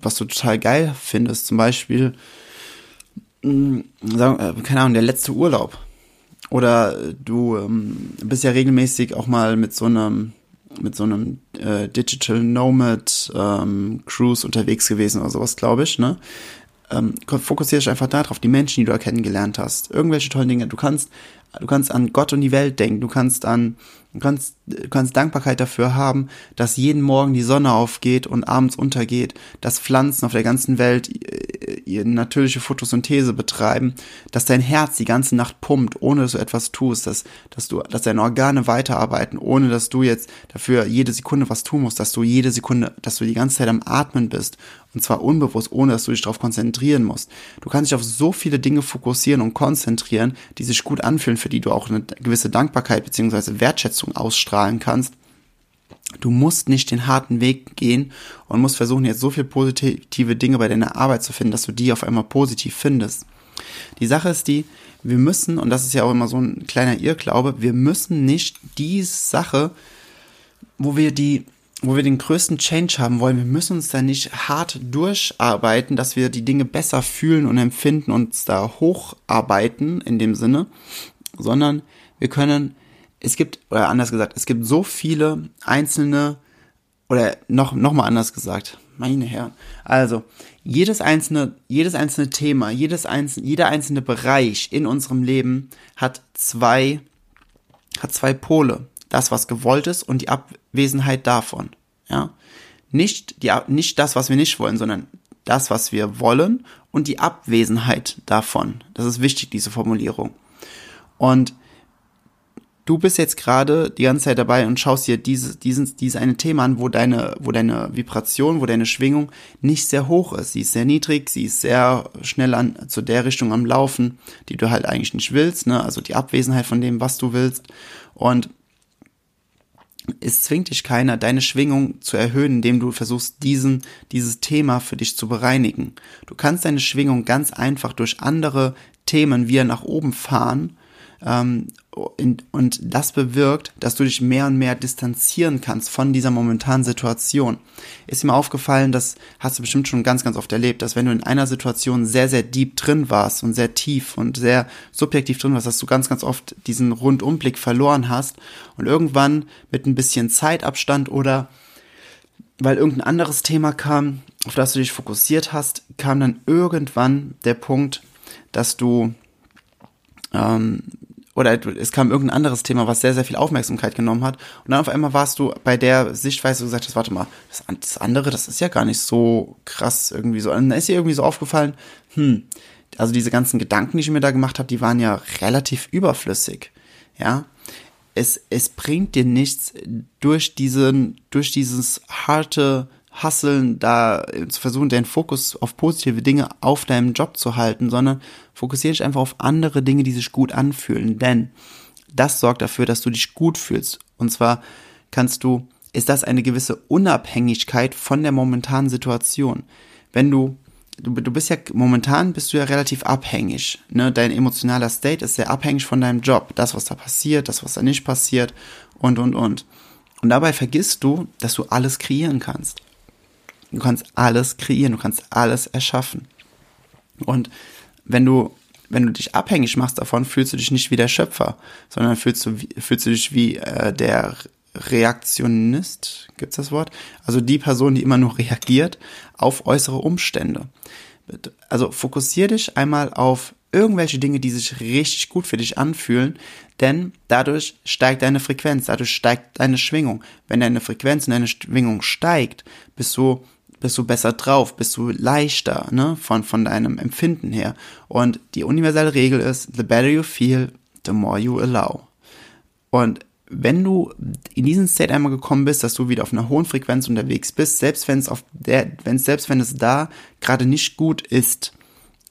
was 0.00 0.14
du 0.14 0.24
total 0.24 0.58
geil 0.58 0.94
findest? 1.00 1.46
Zum 1.46 1.56
Beispiel, 1.56 2.14
mh, 3.42 3.52
mm, 3.52 3.84
äh, 4.20 4.62
keine 4.62 4.80
Ahnung, 4.80 4.94
der 4.94 5.02
letzte 5.02 5.32
Urlaub. 5.32 5.78
Oder 6.50 7.12
du 7.12 7.56
ähm, 7.56 8.12
bist 8.22 8.44
ja 8.44 8.52
regelmäßig 8.52 9.14
auch 9.14 9.26
mal 9.26 9.56
mit 9.56 9.74
so 9.74 9.86
einem 9.86 10.32
mit 10.80 10.94
so 10.94 11.04
einem 11.04 11.38
äh, 11.58 11.88
Digital 11.88 12.42
Nomad 12.42 13.32
ähm, 13.34 14.02
Cruise 14.04 14.46
unterwegs 14.46 14.86
gewesen 14.88 15.22
oder 15.22 15.30
sowas, 15.30 15.56
glaube 15.56 15.84
ich, 15.84 15.98
ne? 15.98 16.18
Ähm, 16.90 17.14
fokussiere 17.26 17.80
dich 17.80 17.90
einfach 17.90 18.06
darauf, 18.06 18.38
die 18.38 18.48
Menschen, 18.48 18.80
die 18.80 18.90
du 18.90 18.98
kennengelernt 18.98 19.58
hast. 19.58 19.90
Irgendwelche 19.90 20.28
tollen 20.28 20.48
Dinge. 20.48 20.66
Du 20.66 20.76
kannst, 20.76 21.10
du 21.58 21.66
kannst 21.66 21.90
an 21.90 22.12
Gott 22.12 22.32
und 22.32 22.40
die 22.40 22.52
Welt 22.52 22.78
denken. 22.78 23.00
Du 23.00 23.08
kannst 23.08 23.44
an, 23.44 23.76
du 24.12 24.20
kannst, 24.20 24.56
du 24.66 24.88
kannst 24.88 25.16
Dankbarkeit 25.16 25.60
dafür 25.60 25.94
haben, 25.94 26.28
dass 26.54 26.76
jeden 26.76 27.02
Morgen 27.02 27.34
die 27.34 27.42
Sonne 27.42 27.72
aufgeht 27.72 28.26
und 28.26 28.44
abends 28.44 28.76
untergeht, 28.76 29.34
dass 29.60 29.80
Pflanzen 29.80 30.26
auf 30.26 30.32
der 30.32 30.44
ganzen 30.44 30.78
Welt 30.78 31.08
äh, 31.08 31.45
natürliche 31.86 32.60
Photosynthese 32.60 33.32
betreiben, 33.32 33.94
dass 34.32 34.44
dein 34.44 34.60
Herz 34.60 34.96
die 34.96 35.04
ganze 35.04 35.36
Nacht 35.36 35.60
pumpt, 35.60 36.02
ohne 36.02 36.22
dass 36.22 36.32
du 36.32 36.38
etwas 36.38 36.72
tust, 36.72 37.06
dass, 37.06 37.24
dass 37.50 37.68
du, 37.68 37.80
dass 37.82 38.02
deine 38.02 38.22
Organe 38.22 38.66
weiterarbeiten, 38.66 39.38
ohne 39.38 39.68
dass 39.68 39.88
du 39.88 40.02
jetzt 40.02 40.28
dafür 40.52 40.86
jede 40.86 41.12
Sekunde 41.12 41.48
was 41.48 41.62
tun 41.62 41.82
musst, 41.82 42.00
dass 42.00 42.12
du 42.12 42.22
jede 42.22 42.50
Sekunde, 42.50 42.94
dass 43.02 43.16
du 43.16 43.24
die 43.24 43.34
ganze 43.34 43.58
Zeit 43.58 43.68
am 43.68 43.82
Atmen 43.84 44.28
bist 44.28 44.58
und 44.94 45.02
zwar 45.02 45.22
unbewusst, 45.22 45.70
ohne 45.72 45.92
dass 45.92 46.04
du 46.04 46.10
dich 46.10 46.22
darauf 46.22 46.38
konzentrieren 46.38 47.04
musst. 47.04 47.30
Du 47.60 47.68
kannst 47.68 47.90
dich 47.90 47.94
auf 47.94 48.02
so 48.02 48.32
viele 48.32 48.58
Dinge 48.58 48.82
fokussieren 48.82 49.42
und 49.42 49.54
konzentrieren, 49.54 50.36
die 50.58 50.64
sich 50.64 50.82
gut 50.84 51.04
anfühlen, 51.04 51.36
für 51.36 51.50
die 51.50 51.60
du 51.60 51.70
auch 51.70 51.90
eine 51.90 52.00
gewisse 52.00 52.50
Dankbarkeit 52.50 53.04
beziehungsweise 53.04 53.60
Wertschätzung 53.60 54.16
ausstrahlen 54.16 54.78
kannst. 54.78 55.14
Du 56.20 56.30
musst 56.30 56.68
nicht 56.68 56.90
den 56.90 57.06
harten 57.06 57.40
Weg 57.40 57.76
gehen 57.76 58.12
und 58.48 58.60
musst 58.60 58.76
versuchen, 58.76 59.04
jetzt 59.04 59.20
so 59.20 59.30
viele 59.30 59.44
positive 59.44 60.36
Dinge 60.36 60.58
bei 60.58 60.68
deiner 60.68 60.96
Arbeit 60.96 61.22
zu 61.22 61.32
finden, 61.32 61.50
dass 61.50 61.66
du 61.66 61.72
die 61.72 61.92
auf 61.92 62.04
einmal 62.04 62.24
positiv 62.24 62.74
findest. 62.74 63.26
Die 64.00 64.06
Sache 64.06 64.28
ist 64.28 64.48
die, 64.48 64.64
wir 65.02 65.18
müssen, 65.18 65.58
und 65.58 65.70
das 65.70 65.84
ist 65.84 65.94
ja 65.94 66.04
auch 66.04 66.10
immer 66.10 66.28
so 66.28 66.38
ein 66.38 66.66
kleiner 66.66 66.98
Irrglaube, 66.98 67.60
wir 67.60 67.72
müssen 67.72 68.24
nicht 68.24 68.58
die 68.78 69.02
Sache, 69.02 69.70
wo 70.78 70.96
wir 70.96 71.12
die 71.12 71.44
wo 71.82 71.94
wir 71.94 72.02
den 72.02 72.16
größten 72.16 72.56
Change 72.56 72.96
haben 72.98 73.20
wollen, 73.20 73.36
wir 73.36 73.44
müssen 73.44 73.76
uns 73.76 73.88
da 73.88 74.00
nicht 74.00 74.48
hart 74.48 74.80
durcharbeiten, 74.82 75.94
dass 75.94 76.16
wir 76.16 76.30
die 76.30 76.44
Dinge 76.44 76.64
besser 76.64 77.02
fühlen 77.02 77.46
und 77.46 77.58
empfinden, 77.58 78.12
uns 78.12 78.46
da 78.46 78.72
hocharbeiten 78.80 80.00
in 80.00 80.18
dem 80.18 80.34
Sinne, 80.34 80.66
sondern 81.38 81.82
wir 82.18 82.28
können, 82.28 82.74
es 83.26 83.36
gibt, 83.36 83.58
oder 83.70 83.88
anders 83.88 84.12
gesagt, 84.12 84.34
es 84.36 84.46
gibt 84.46 84.64
so 84.64 84.84
viele 84.84 85.48
einzelne, 85.64 86.36
oder 87.08 87.36
noch, 87.48 87.72
noch 87.72 87.92
mal 87.92 88.04
anders 88.04 88.32
gesagt, 88.32 88.78
meine 88.98 89.24
Herren, 89.24 89.52
also, 89.84 90.22
jedes 90.62 91.00
einzelne, 91.00 91.56
jedes 91.66 91.94
einzelne 91.94 92.30
Thema, 92.30 92.70
jedes 92.70 93.04
einzelne, 93.04 93.46
jeder 93.46 93.66
einzelne 93.66 94.00
Bereich 94.00 94.68
in 94.70 94.86
unserem 94.86 95.24
Leben 95.24 95.70
hat 95.96 96.22
zwei, 96.34 97.00
hat 98.00 98.12
zwei 98.12 98.32
Pole 98.32 98.86
das, 99.08 99.30
was 99.30 99.48
gewollt 99.48 99.88
ist 99.88 100.04
und 100.04 100.22
die 100.22 100.28
Abwesenheit 100.28 101.26
davon. 101.26 101.70
Ja, 102.08 102.30
nicht 102.92 103.42
die, 103.42 103.52
nicht 103.66 103.98
das, 103.98 104.14
was 104.14 104.28
wir 104.28 104.36
nicht 104.36 104.58
wollen, 104.60 104.78
sondern 104.78 105.08
das, 105.44 105.70
was 105.70 105.90
wir 105.90 106.20
wollen 106.20 106.64
und 106.92 107.08
die 107.08 107.18
Abwesenheit 107.18 108.18
davon. 108.26 108.84
Das 108.94 109.04
ist 109.04 109.20
wichtig, 109.20 109.50
diese 109.50 109.70
Formulierung. 109.70 110.34
Und 111.18 111.54
du 112.86 112.98
bist 112.98 113.18
jetzt 113.18 113.36
gerade 113.36 113.90
die 113.90 114.04
ganze 114.04 114.24
Zeit 114.24 114.38
dabei 114.38 114.66
und 114.66 114.80
schaust 114.80 115.06
dir 115.06 115.18
dieses, 115.18 115.58
dieses, 115.58 115.96
dieses 115.96 116.20
eine 116.20 116.36
Thema 116.36 116.64
an, 116.64 116.78
wo 116.78 116.88
deine, 116.88 117.34
wo 117.38 117.52
deine 117.52 117.90
Vibration, 117.92 118.60
wo 118.60 118.66
deine 118.66 118.86
Schwingung 118.86 119.30
nicht 119.60 119.86
sehr 119.86 120.08
hoch 120.08 120.32
ist. 120.32 120.52
Sie 120.52 120.62
ist 120.62 120.72
sehr 120.72 120.84
niedrig, 120.84 121.28
sie 121.28 121.44
ist 121.44 121.60
sehr 121.60 122.08
schnell 122.22 122.54
an, 122.54 122.88
zu 122.88 123.02
der 123.02 123.24
Richtung 123.24 123.52
am 123.52 123.66
Laufen, 123.66 124.18
die 124.48 124.56
du 124.56 124.70
halt 124.70 124.86
eigentlich 124.86 125.14
nicht 125.14 125.32
willst, 125.32 125.66
ne? 125.66 125.82
Also 125.82 126.00
die 126.00 126.14
Abwesenheit 126.14 126.64
von 126.64 126.80
dem, 126.80 127.00
was 127.00 127.18
du 127.18 127.32
willst. 127.32 127.64
Und 128.14 128.48
es 130.20 130.44
zwingt 130.44 130.70
dich 130.70 130.84
keiner, 130.84 131.16
deine 131.16 131.40
Schwingung 131.40 132.00
zu 132.00 132.16
erhöhen, 132.16 132.52
indem 132.56 132.78
du 132.78 132.92
versuchst, 132.92 133.42
diesen, 133.42 133.82
dieses 134.12 134.38
Thema 134.38 134.78
für 134.78 134.96
dich 134.96 135.16
zu 135.16 135.26
bereinigen. 135.28 135.94
Du 136.26 136.36
kannst 136.36 136.64
deine 136.64 136.78
Schwingung 136.78 137.24
ganz 137.24 137.52
einfach 137.52 137.92
durch 137.92 138.20
andere 138.20 138.76
Themen 139.06 139.48
wieder 139.48 139.64
nach 139.64 139.82
oben 139.82 140.12
fahren 140.12 140.76
ähm, 141.24 141.68
und 141.92 142.78
das 142.82 143.12
bewirkt, 143.12 143.72
dass 143.80 143.94
du 143.94 144.04
dich 144.04 144.20
mehr 144.20 144.46
und 144.46 144.58
mehr 144.58 144.74
distanzieren 144.74 145.62
kannst 145.62 145.88
von 145.88 146.12
dieser 146.12 146.30
momentanen 146.30 146.84
Situation. 146.84 147.56
Ist 148.06 148.22
mir 148.22 148.34
aufgefallen, 148.34 148.92
das 148.92 149.14
hast 149.38 149.58
du 149.58 149.62
bestimmt 149.62 149.88
schon 149.88 150.02
ganz, 150.02 150.22
ganz 150.22 150.36
oft 150.36 150.52
erlebt, 150.52 150.82
dass 150.82 150.94
wenn 150.94 151.06
du 151.06 151.12
in 151.12 151.22
einer 151.22 151.46
Situation 151.46 152.04
sehr, 152.04 152.28
sehr 152.28 152.42
deep 152.42 152.76
drin 152.76 153.08
warst 153.08 153.42
und 153.42 153.54
sehr 153.54 153.72
tief 153.72 154.18
und 154.18 154.36
sehr 154.36 154.66
subjektiv 154.92 155.38
drin 155.38 155.54
warst, 155.54 155.66
dass 155.66 155.78
du 155.78 155.86
ganz, 155.86 156.10
ganz 156.10 156.22
oft 156.22 156.54
diesen 156.66 156.92
Rundumblick 156.92 157.56
verloren 157.56 158.10
hast 158.10 158.36
und 158.76 158.86
irgendwann 158.86 159.46
mit 159.70 159.86
ein 159.86 159.94
bisschen 159.94 160.28
Zeitabstand 160.28 161.10
oder 161.10 161.48
weil 162.58 162.76
irgendein 162.76 163.06
anderes 163.06 163.42
Thema 163.42 163.72
kam, 163.72 164.22
auf 164.46 164.54
das 164.54 164.74
du 164.74 164.78
dich 164.78 164.92
fokussiert 164.92 165.52
hast, 165.52 165.82
kam 165.96 166.20
dann 166.20 166.40
irgendwann 166.46 167.34
der 167.44 167.54
Punkt, 167.54 168.02
dass 168.52 168.76
du 168.76 169.14
ähm, 170.32 170.82
oder 171.36 171.66
es 171.76 171.92
kam 171.92 172.10
irgendein 172.10 172.34
anderes 172.34 172.62
Thema, 172.62 172.86
was 172.86 173.02
sehr, 173.02 173.12
sehr 173.12 173.24
viel 173.24 173.36
Aufmerksamkeit 173.36 173.94
genommen 173.94 174.24
hat. 174.24 174.38
Und 174.64 174.70
dann 174.70 174.80
auf 174.80 174.88
einmal 174.88 175.12
warst 175.12 175.38
du 175.38 175.52
bei 175.62 175.76
der 175.76 176.14
Sichtweise 176.14 176.64
gesagt 176.64 176.86
hast, 176.86 176.96
warte 176.96 177.12
mal, 177.12 177.26
das, 177.48 177.62
das, 177.78 177.98
andere, 177.98 178.30
das 178.30 178.48
ist 178.48 178.58
ja 178.60 178.68
gar 178.68 178.86
nicht 178.86 179.00
so 179.00 179.56
krass 179.66 180.10
irgendwie 180.10 180.40
so. 180.40 180.50
Und 180.50 180.70
dann 180.70 180.78
ist 180.78 180.88
dir 180.88 180.94
irgendwie 180.94 181.14
so 181.14 181.22
aufgefallen, 181.22 181.74
hm, 182.14 182.44
also 182.96 183.12
diese 183.12 183.30
ganzen 183.30 183.58
Gedanken, 183.58 183.98
die 183.98 184.00
ich 184.00 184.10
mir 184.10 184.20
da 184.20 184.30
gemacht 184.30 184.58
habe, 184.58 184.66
die 184.66 184.80
waren 184.80 184.98
ja 184.98 185.20
relativ 185.42 185.88
überflüssig. 185.90 186.72
Ja, 187.18 187.44
es, 188.14 188.40
es 188.48 188.70
bringt 188.70 189.14
dir 189.14 189.26
nichts 189.26 189.74
durch 190.20 190.54
diesen, 190.54 191.20
durch 191.28 191.52
dieses 191.52 192.00
harte 192.08 192.88
Hasseln, 193.16 193.78
da 193.78 194.24
zu 194.48 194.60
versuchen, 194.60 194.88
deinen 194.88 195.04
Fokus 195.04 195.56
auf 195.56 195.76
positive 195.76 196.22
Dinge 196.22 196.48
auf 196.60 196.84
deinem 196.84 197.14
Job 197.14 197.36
zu 197.36 197.56
halten, 197.56 197.90
sondern 197.90 198.20
fokussiere 198.52 198.92
dich 198.92 199.02
einfach 199.02 199.20
auf 199.20 199.36
andere 199.38 199.82
Dinge, 199.82 200.02
die 200.02 200.12
sich 200.12 200.32
gut 200.32 200.52
anfühlen. 200.52 201.18
Denn 201.18 201.50
das 202.12 202.40
sorgt 202.40 202.62
dafür, 202.62 202.86
dass 202.86 203.00
du 203.00 203.10
dich 203.10 203.34
gut 203.34 203.58
fühlst. 203.58 203.98
Und 204.18 204.30
zwar 204.30 204.62
kannst 205.10 205.44
du, 205.44 205.66
ist 205.92 206.08
das 206.08 206.24
eine 206.24 206.42
gewisse 206.42 206.76
Unabhängigkeit 206.88 207.94
von 207.94 208.22
der 208.22 208.32
momentanen 208.32 208.90
Situation. 208.90 209.62
Wenn 210.12 210.30
du 210.30 210.56
du, 210.98 211.10
du 211.12 211.30
bist 211.30 211.50
ja 211.50 211.56
momentan 211.72 212.32
bist 212.32 212.52
du 212.52 212.58
ja 212.58 212.64
relativ 212.64 213.02
abhängig. 213.04 213.78
Ne? 213.88 214.12
Dein 214.12 214.30
emotionaler 214.30 214.88
State 214.88 215.24
ist 215.24 215.36
sehr 215.36 215.50
abhängig 215.50 215.86
von 215.86 216.00
deinem 216.00 216.20
Job. 216.20 216.54
Das, 216.54 216.74
was 216.74 216.84
da 216.84 216.94
passiert, 216.94 217.48
das, 217.48 217.64
was 217.64 217.74
da 217.74 217.82
nicht 217.82 218.04
passiert 218.04 218.54
und 218.98 219.18
und 219.18 219.34
und. 219.34 219.64
Und 220.22 220.30
dabei 220.30 220.52
vergisst 220.52 221.04
du, 221.04 221.26
dass 221.40 221.54
du 221.54 221.64
alles 221.64 221.98
kreieren 221.98 222.40
kannst. 222.40 222.80
Du 223.72 223.78
kannst 223.78 224.06
alles 224.14 224.56
kreieren, 224.56 224.92
du 224.92 224.98
kannst 224.98 225.24
alles 225.30 225.66
erschaffen. 225.66 226.28
Und 227.24 227.50
wenn 228.04 228.24
du, 228.24 228.54
wenn 228.88 229.06
du 229.06 229.12
dich 229.12 229.34
abhängig 229.34 229.76
machst 229.76 229.98
davon, 229.98 230.24
fühlst 230.24 230.52
du 230.52 230.56
dich 230.56 230.70
nicht 230.70 230.90
wie 230.90 230.96
der 230.96 231.08
Schöpfer, 231.08 231.56
sondern 231.88 232.16
fühlst 232.16 232.46
du, 232.46 232.56
fühlst 232.78 233.06
du 233.06 233.10
dich 233.10 233.32
wie 233.32 233.56
äh, 233.56 233.92
der 233.92 234.36
Reaktionist, 234.74 236.28
gibt's 236.36 236.56
das 236.56 236.70
Wort? 236.70 236.90
Also 237.24 237.40
die 237.40 237.58
Person, 237.58 237.94
die 237.94 238.02
immer 238.02 238.18
nur 238.18 238.38
reagiert 238.38 238.98
auf 239.36 239.66
äußere 239.66 239.96
Umstände. 239.96 240.66
Also 241.68 241.90
fokussier 241.90 242.48
dich 242.48 242.76
einmal 242.76 243.12
auf 243.12 243.54
irgendwelche 243.72 244.18
Dinge, 244.18 244.38
die 244.38 244.50
sich 244.50 244.80
richtig 244.80 245.28
gut 245.28 245.46
für 245.46 245.56
dich 245.56 245.76
anfühlen, 245.76 246.38
denn 246.80 247.12
dadurch 247.28 247.76
steigt 247.84 248.22
deine 248.22 248.40
Frequenz, 248.40 248.86
dadurch 248.86 249.10
steigt 249.10 249.58
deine 249.58 249.76
Schwingung. 249.76 250.22
Wenn 250.46 250.60
deine 250.60 250.80
Frequenz 250.80 251.26
und 251.26 251.32
deine 251.32 251.48
Schwingung 251.48 252.02
steigt, 252.02 252.64
bist 252.94 253.16
du 253.16 253.44
bist 253.80 253.98
du 253.98 254.04
besser 254.04 254.32
drauf, 254.32 254.76
bist 254.76 254.96
du 254.96 255.10
leichter, 255.10 255.88
ne, 255.90 256.16
von, 256.16 256.42
von 256.42 256.64
deinem 256.64 256.98
Empfinden 256.98 257.52
her. 257.52 257.74
Und 258.08 258.40
die 258.54 258.64
universelle 258.64 259.14
Regel 259.14 259.40
ist, 259.40 259.76
the 259.76 259.82
better 259.82 260.08
you 260.08 260.22
feel, 260.22 260.72
the 261.04 261.12
more 261.12 261.38
you 261.38 261.58
allow. 261.58 262.06
Und 262.90 263.20
wenn 263.48 263.84
du 263.84 264.12
in 264.54 264.64
diesen 264.64 264.88
State 264.88 265.14
einmal 265.14 265.30
gekommen 265.30 265.64
bist, 265.64 265.84
dass 265.84 265.94
du 265.94 266.08
wieder 266.08 266.22
auf 266.22 266.32
einer 266.32 266.48
hohen 266.48 266.64
Frequenz 266.64 267.08
unterwegs 267.08 267.52
bist, 267.52 267.78
selbst 267.78 268.08
wenn 268.08 268.18
es 268.18 268.28
auf 268.28 268.44
der, 268.52 268.92
wenn 269.04 269.18
selbst 269.18 269.48
wenn 269.48 269.60
es 269.60 269.74
da 269.74 270.10
gerade 270.40 270.66
nicht 270.66 270.96
gut 270.96 271.22
ist, 271.22 271.72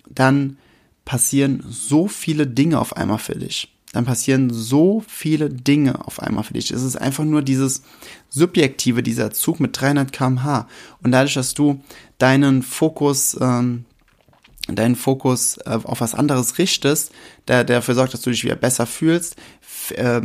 dann 0.10 0.58
passieren 1.06 1.64
so 1.68 2.08
viele 2.08 2.48
Dinge 2.48 2.80
auf 2.80 2.98
einmal 2.98 3.20
für 3.20 3.36
dich. 3.36 3.75
Dann 3.96 4.04
passieren 4.04 4.50
so 4.50 5.06
viele 5.08 5.50
Dinge 5.50 6.06
auf 6.06 6.22
einmal 6.22 6.44
für 6.44 6.52
dich. 6.52 6.70
Es 6.70 6.84
ist 6.84 6.98
einfach 6.98 7.24
nur 7.24 7.42
dieses 7.42 7.82
subjektive, 8.28 9.02
dieser 9.02 9.32
Zug 9.32 9.62
mit 9.62 9.80
300 9.80 10.12
km/h. 10.12 10.68
Und 11.02 11.14
dadurch, 11.14 11.36
dass 11.36 11.54
du 11.54 11.82
deinen 12.18 12.62
Fokus 12.62 13.38
ähm, 13.40 13.86
deinen 14.68 14.98
Fokus 14.98 15.56
äh, 15.60 15.80
auf 15.82 16.02
was 16.02 16.14
anderes 16.14 16.58
richtest, 16.58 17.14
der, 17.48 17.64
der 17.64 17.78
dafür 17.78 17.96
sorgt, 17.96 18.14
dass 18.14 18.22
du 18.22 18.32
dich 18.32 18.44
wieder 18.44 18.58
besser 18.58 18.86
fühlst, 18.86 19.38
äh, 19.92 20.20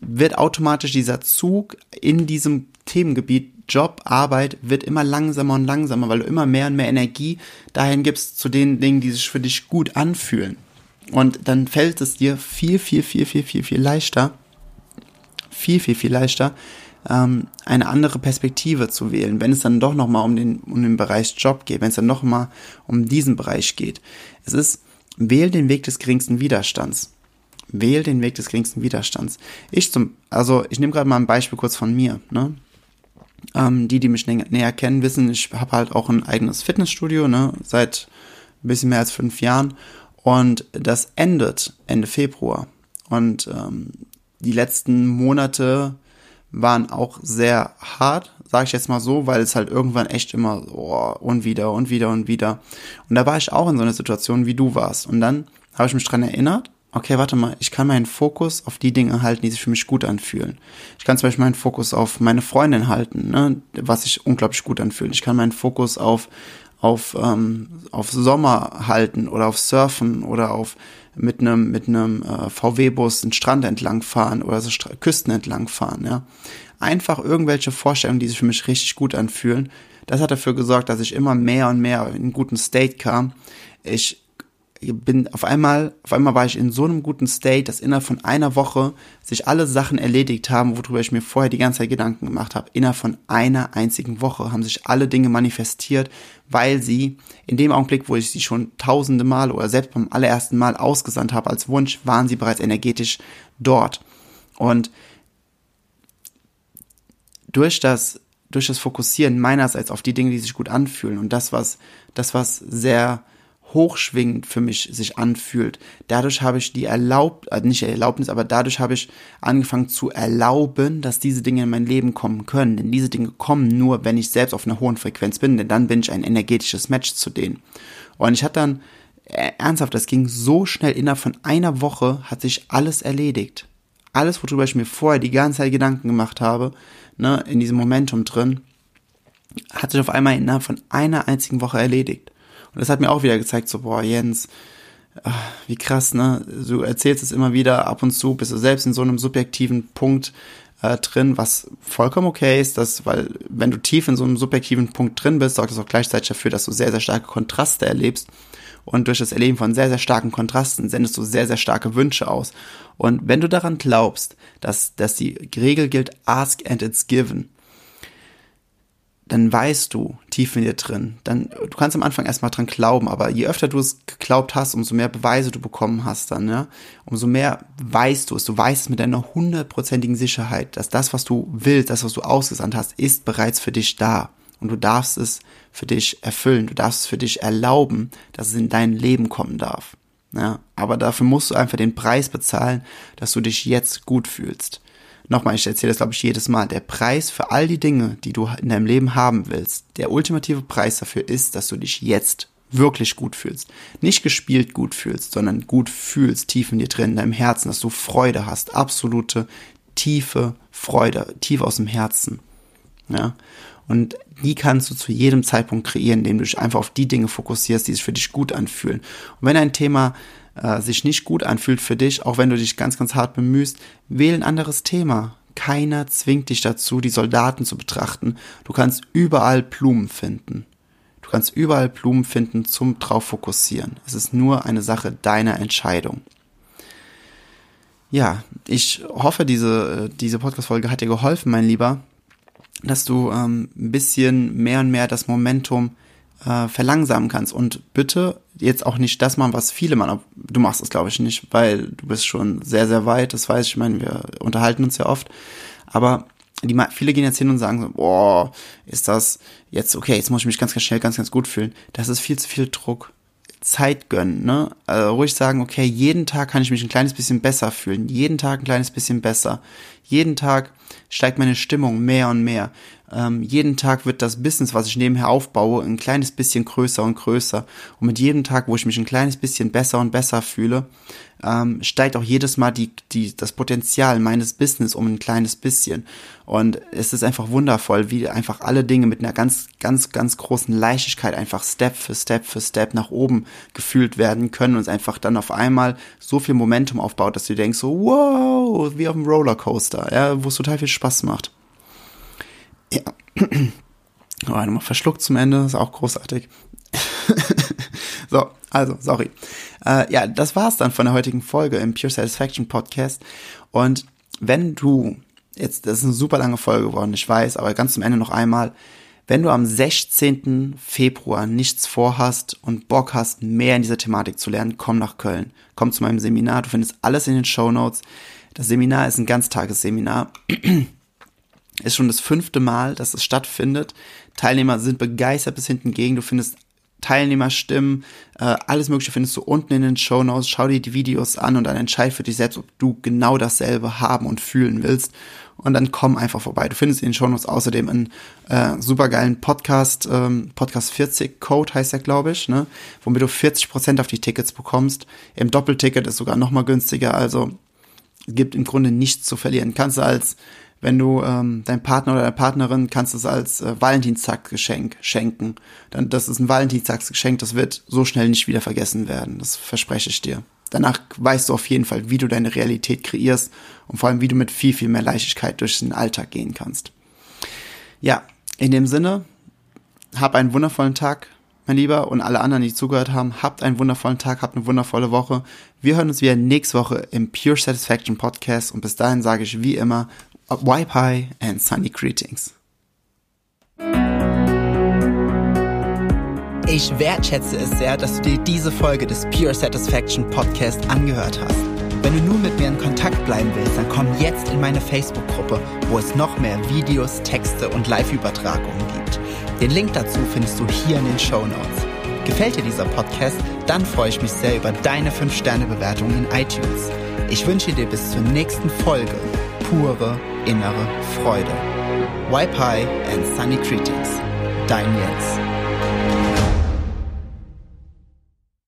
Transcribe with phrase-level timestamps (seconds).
[0.00, 6.20] wird automatisch dieser Zug in diesem Themengebiet Job, Arbeit wird immer langsamer und langsamer, weil
[6.20, 7.36] du immer mehr und mehr Energie
[7.74, 10.56] dahin gibst zu den Dingen, die sich für dich gut anfühlen.
[11.12, 14.32] Und dann fällt es dir viel, viel, viel, viel, viel, viel leichter,
[15.50, 16.54] viel, viel, viel leichter,
[17.08, 20.96] ähm, eine andere Perspektive zu wählen, wenn es dann doch nochmal um den, um den
[20.96, 22.48] Bereich Job geht, wenn es dann nochmal
[22.86, 24.00] um diesen Bereich geht.
[24.44, 24.82] Es ist,
[25.16, 27.12] wähl den Weg des geringsten Widerstands.
[27.68, 29.38] Wähl den Weg des geringsten Widerstands.
[29.70, 32.20] Ich zum, also ich nehme gerade mal ein Beispiel kurz von mir.
[32.30, 32.54] Ne?
[33.54, 37.28] Ähm, die, die mich nä näher kennen, wissen, ich habe halt auch ein eigenes Fitnessstudio,
[37.28, 38.08] ne, seit
[38.64, 39.74] ein bisschen mehr als fünf Jahren.
[40.28, 42.66] Und das endet Ende Februar.
[43.08, 43.92] Und ähm,
[44.40, 45.94] die letzten Monate
[46.50, 50.66] waren auch sehr hart, sage ich jetzt mal so, weil es halt irgendwann echt immer
[50.70, 52.60] oh, und wieder und wieder und wieder.
[53.08, 55.06] Und da war ich auch in so einer Situation, wie du warst.
[55.06, 58.78] Und dann habe ich mich dran erinnert okay, warte mal, ich kann meinen Fokus auf
[58.78, 60.58] die Dinge halten, die sich für mich gut anfühlen.
[60.98, 64.80] Ich kann zum Beispiel meinen Fokus auf meine Freundin halten, ne, was sich unglaublich gut
[64.80, 65.12] anfühlt.
[65.12, 66.28] Ich kann meinen Fokus auf
[66.80, 70.76] auf ähm, auf Sommer halten oder auf Surfen oder auf
[71.14, 75.68] mit einem mit einem äh, VW-Bus den Strand entlang fahren oder so St Küsten entlang
[75.68, 76.04] fahren.
[76.04, 76.22] Ja,
[76.78, 79.70] einfach irgendwelche Vorstellungen, die sich für mich richtig gut anfühlen.
[80.06, 83.32] Das hat dafür gesorgt, dass ich immer mehr und mehr in einen guten State kam.
[83.82, 84.22] Ich
[84.80, 88.24] bin auf einmal, auf einmal war ich in so einem guten State, dass innerhalb von
[88.24, 92.26] einer Woche sich alle Sachen erledigt haben, worüber ich mir vorher die ganze Zeit Gedanken
[92.26, 92.70] gemacht habe.
[92.72, 96.10] Innerhalb von einer einzigen Woche haben sich alle Dinge manifestiert,
[96.48, 100.56] weil sie in dem Augenblick, wo ich sie schon tausende Mal oder selbst beim allerersten
[100.56, 103.18] Mal ausgesandt habe als Wunsch, waren sie bereits energetisch
[103.58, 104.00] dort.
[104.56, 104.90] Und
[107.50, 111.52] durch das, durch das Fokussieren meinerseits auf die Dinge, die sich gut anfühlen und das,
[111.52, 111.78] was,
[112.14, 113.24] das, was sehr,
[113.74, 115.78] hochschwingend für mich sich anfühlt.
[116.06, 119.08] Dadurch habe ich die erlaubt, äh, nicht Erlaubnis, aber dadurch habe ich
[119.40, 122.76] angefangen zu erlauben, dass diese Dinge in mein Leben kommen können.
[122.76, 125.86] Denn diese Dinge kommen nur, wenn ich selbst auf einer hohen Frequenz bin, denn dann
[125.86, 127.62] bin ich ein energetisches Match zu denen.
[128.16, 128.82] Und ich hatte dann,
[129.24, 133.66] äh, ernsthaft, das ging so schnell, innerhalb von einer Woche hat sich alles erledigt.
[134.12, 136.72] Alles, worüber ich mir vorher die ganze Zeit Gedanken gemacht habe,
[137.18, 138.60] ne, in diesem Momentum drin,
[139.72, 142.30] hat sich auf einmal innerhalb von einer einzigen Woche erledigt.
[142.74, 144.48] Und das hat mir auch wieder gezeigt, so, boah, Jens,
[145.22, 146.44] ach, wie krass, ne?
[146.46, 149.88] Du erzählst es immer wieder, ab und zu bist du selbst in so einem subjektiven
[149.94, 150.32] Punkt
[150.82, 154.92] äh, drin, was vollkommen okay ist, dass, weil wenn du tief in so einem subjektiven
[154.92, 158.28] Punkt drin bist, sorgt das auch gleichzeitig dafür, dass du sehr, sehr starke Kontraste erlebst.
[158.84, 162.26] Und durch das Erleben von sehr, sehr starken Kontrasten sendest du sehr, sehr starke Wünsche
[162.26, 162.52] aus.
[162.96, 167.50] Und wenn du daran glaubst, dass, dass die Regel gilt, ask and it's given,
[169.28, 171.18] dann weißt du tief in dir drin.
[171.24, 174.74] Dann, du kannst am Anfang erstmal dran glauben, aber je öfter du es geglaubt hast,
[174.74, 176.66] umso mehr Beweise du bekommen hast dann, ja,
[177.04, 178.44] umso mehr weißt du es.
[178.44, 182.22] Du weißt es mit einer hundertprozentigen Sicherheit, dass das, was du willst, das, was du
[182.22, 184.30] ausgesandt hast, ist bereits für dich da.
[184.60, 186.66] Und du darfst es für dich erfüllen.
[186.66, 189.96] Du darfst es für dich erlauben, dass es in dein Leben kommen darf.
[190.32, 192.84] Ja, aber dafür musst du einfach den Preis bezahlen,
[193.16, 194.82] dass du dich jetzt gut fühlst.
[195.28, 196.66] Nochmal, ich erzähle das glaube ich jedes Mal.
[196.66, 200.62] Der Preis für all die Dinge, die du in deinem Leben haben willst, der ultimative
[200.62, 203.68] Preis dafür ist, dass du dich jetzt wirklich gut fühlst.
[204.00, 207.80] Nicht gespielt gut fühlst, sondern gut fühlst, tief in dir drin, in deinem Herzen, dass
[207.80, 208.74] du Freude hast.
[208.74, 209.48] Absolute,
[209.94, 212.40] tiefe Freude, tief aus dem Herzen.
[213.08, 213.34] Ja.
[213.86, 217.26] Und die kannst du zu jedem Zeitpunkt kreieren, indem du dich einfach auf die Dinge
[217.26, 219.00] fokussierst, die sich für dich gut anfühlen.
[219.40, 220.14] Und wenn ein Thema
[220.62, 223.78] äh, sich nicht gut anfühlt für dich, auch wenn du dich ganz, ganz hart bemühst,
[224.08, 225.36] wähl ein anderes Thema.
[225.54, 228.36] Keiner zwingt dich dazu, die Soldaten zu betrachten.
[228.64, 230.66] Du kannst überall Blumen finden.
[231.22, 233.96] Du kannst überall Blumen finden zum drauf fokussieren.
[234.06, 236.22] Es ist nur eine Sache deiner Entscheidung.
[238.10, 242.00] Ja, ich hoffe, diese, äh, diese Podcast-Folge hat dir geholfen, mein Lieber
[242.82, 245.90] dass du ähm, ein bisschen mehr und mehr das Momentum
[246.44, 247.52] äh, verlangsamen kannst.
[247.52, 250.20] Und bitte jetzt auch nicht das machen, was viele machen.
[250.36, 253.32] Du machst das, glaube ich, nicht, weil du bist schon sehr, sehr weit.
[253.32, 253.72] Das weiß ich.
[253.72, 255.28] Ich meine, wir unterhalten uns ja oft.
[255.86, 256.26] Aber
[256.62, 258.52] die, viele gehen jetzt hin und sagen so, boah,
[258.86, 259.38] ist das
[259.70, 261.74] jetzt okay, jetzt muss ich mich ganz, ganz schnell, ganz, ganz gut fühlen.
[261.92, 263.12] Das ist viel zu viel Druck.
[263.60, 264.70] Zeit gönnen, ne?
[264.86, 268.38] Also ruhig sagen, okay, jeden Tag kann ich mich ein kleines bisschen besser fühlen, jeden
[268.38, 269.60] Tag ein kleines bisschen besser.
[270.04, 270.70] Jeden Tag
[271.08, 272.70] steigt meine Stimmung mehr und mehr.
[273.10, 277.14] Ähm, jeden Tag wird das Business, was ich nebenher aufbaue, ein kleines bisschen größer und
[277.14, 277.66] größer.
[278.00, 280.86] Und mit jedem Tag, wo ich mich ein kleines bisschen besser und besser fühle,
[281.42, 286.04] ähm, steigt auch jedes Mal die, die, das Potenzial meines Business um ein kleines bisschen.
[286.44, 290.74] Und es ist einfach wundervoll, wie einfach alle Dinge mit einer ganz, ganz, ganz großen
[290.74, 295.18] Leichtigkeit einfach Step für Step für Step nach oben gefühlt werden können und es einfach
[295.18, 299.26] dann auf einmal so viel Momentum aufbaut, dass du denkst so, wow, wie auf einem
[299.26, 301.52] Rollercoaster, ja, wo es total viel Spaß macht.
[302.92, 303.02] Ja.
[304.46, 306.48] Oh, nochmal verschluckt zum Ende, ist auch großartig.
[308.30, 309.30] so, also, sorry.
[309.84, 313.22] Äh, ja, das war's dann von der heutigen Folge im Pure Satisfaction Podcast.
[313.72, 314.06] Und
[314.40, 315.16] wenn du,
[315.56, 318.30] jetzt, das ist eine super lange Folge geworden, ich weiß, aber ganz zum Ende noch
[318.30, 318.74] einmal,
[319.26, 320.76] wenn du am 16.
[320.78, 325.52] Februar nichts vorhast und Bock hast, mehr in dieser Thematik zu lernen, komm nach Köln.
[325.74, 328.00] Komm zu meinem Seminar, du findest alles in den Show Notes.
[328.54, 330.32] Das Seminar ist ein Ganztagesseminar.
[331.84, 333.94] ist schon das fünfte Mal, dass es stattfindet.
[334.36, 336.16] Teilnehmer sind begeistert bis hinten gegen.
[336.16, 336.56] Du findest
[337.00, 338.04] Teilnehmerstimmen,
[338.40, 340.48] äh, alles Mögliche findest du unten in den Show Notes.
[340.48, 344.00] Schau dir die Videos an und dann entscheid für dich selbst, ob du genau dasselbe
[344.00, 345.12] haben und fühlen willst.
[345.56, 346.68] Und dann komm einfach vorbei.
[346.68, 348.12] Du findest in den Show Notes außerdem einen
[348.48, 352.66] äh, supergeilen Podcast, ähm, Podcast 40 Code heißt der, glaube ich, ne?
[353.02, 355.06] womit du 40% auf die Tickets bekommst.
[355.34, 357.14] Im Doppelticket ist sogar noch mal günstiger.
[357.14, 357.52] Also
[358.28, 359.74] gibt im Grunde nichts zu verlieren.
[359.74, 360.36] Kannst du als
[360.80, 365.56] wenn du ähm, dein Partner oder deine Partnerin kannst es als äh, Valentinstagsgeschenk schenken.
[365.90, 369.38] Dann das ist ein Valentinstagsgeschenk, das wird so schnell nicht wieder vergessen werden.
[369.38, 370.42] Das verspreche ich dir.
[370.70, 373.52] Danach weißt du auf jeden Fall, wie du deine Realität kreierst
[373.86, 376.92] und vor allem, wie du mit viel, viel mehr Leichtigkeit durch den Alltag gehen kannst.
[378.00, 378.22] Ja,
[378.58, 379.24] in dem Sinne,
[380.14, 381.28] hab einen wundervollen Tag,
[381.68, 385.10] mein Lieber, und alle anderen, die zugehört haben, habt einen wundervollen Tag, habt eine wundervolle
[385.10, 385.42] Woche.
[385.80, 389.62] Wir hören uns wieder nächste Woche im Pure Satisfaction Podcast und bis dahin sage ich
[389.62, 390.08] wie immer,
[390.50, 392.54] High and Sunny Greetings.
[396.66, 401.58] Ich wertschätze es sehr, dass du dir diese Folge des Pure Satisfaction Podcast angehört hast.
[402.02, 405.60] Wenn du nun mit mir in Kontakt bleiben willst, dann komm jetzt in meine Facebook-Gruppe,
[405.90, 409.20] wo es noch mehr Videos, Texte und Live-Übertragungen gibt.
[409.60, 411.86] Den Link dazu findest du hier in den Show Notes.
[412.24, 413.36] Gefällt dir dieser Podcast?
[413.66, 416.90] Dann freue ich mich sehr über deine 5-Sterne-Bewertung in iTunes.
[417.28, 419.16] Ich wünsche dir bis zur nächsten Folge
[419.68, 420.86] pure innere
[421.22, 421.50] Freude.
[422.30, 424.20] High and Sunny Greetings.
[424.68, 425.57] Dein Jens.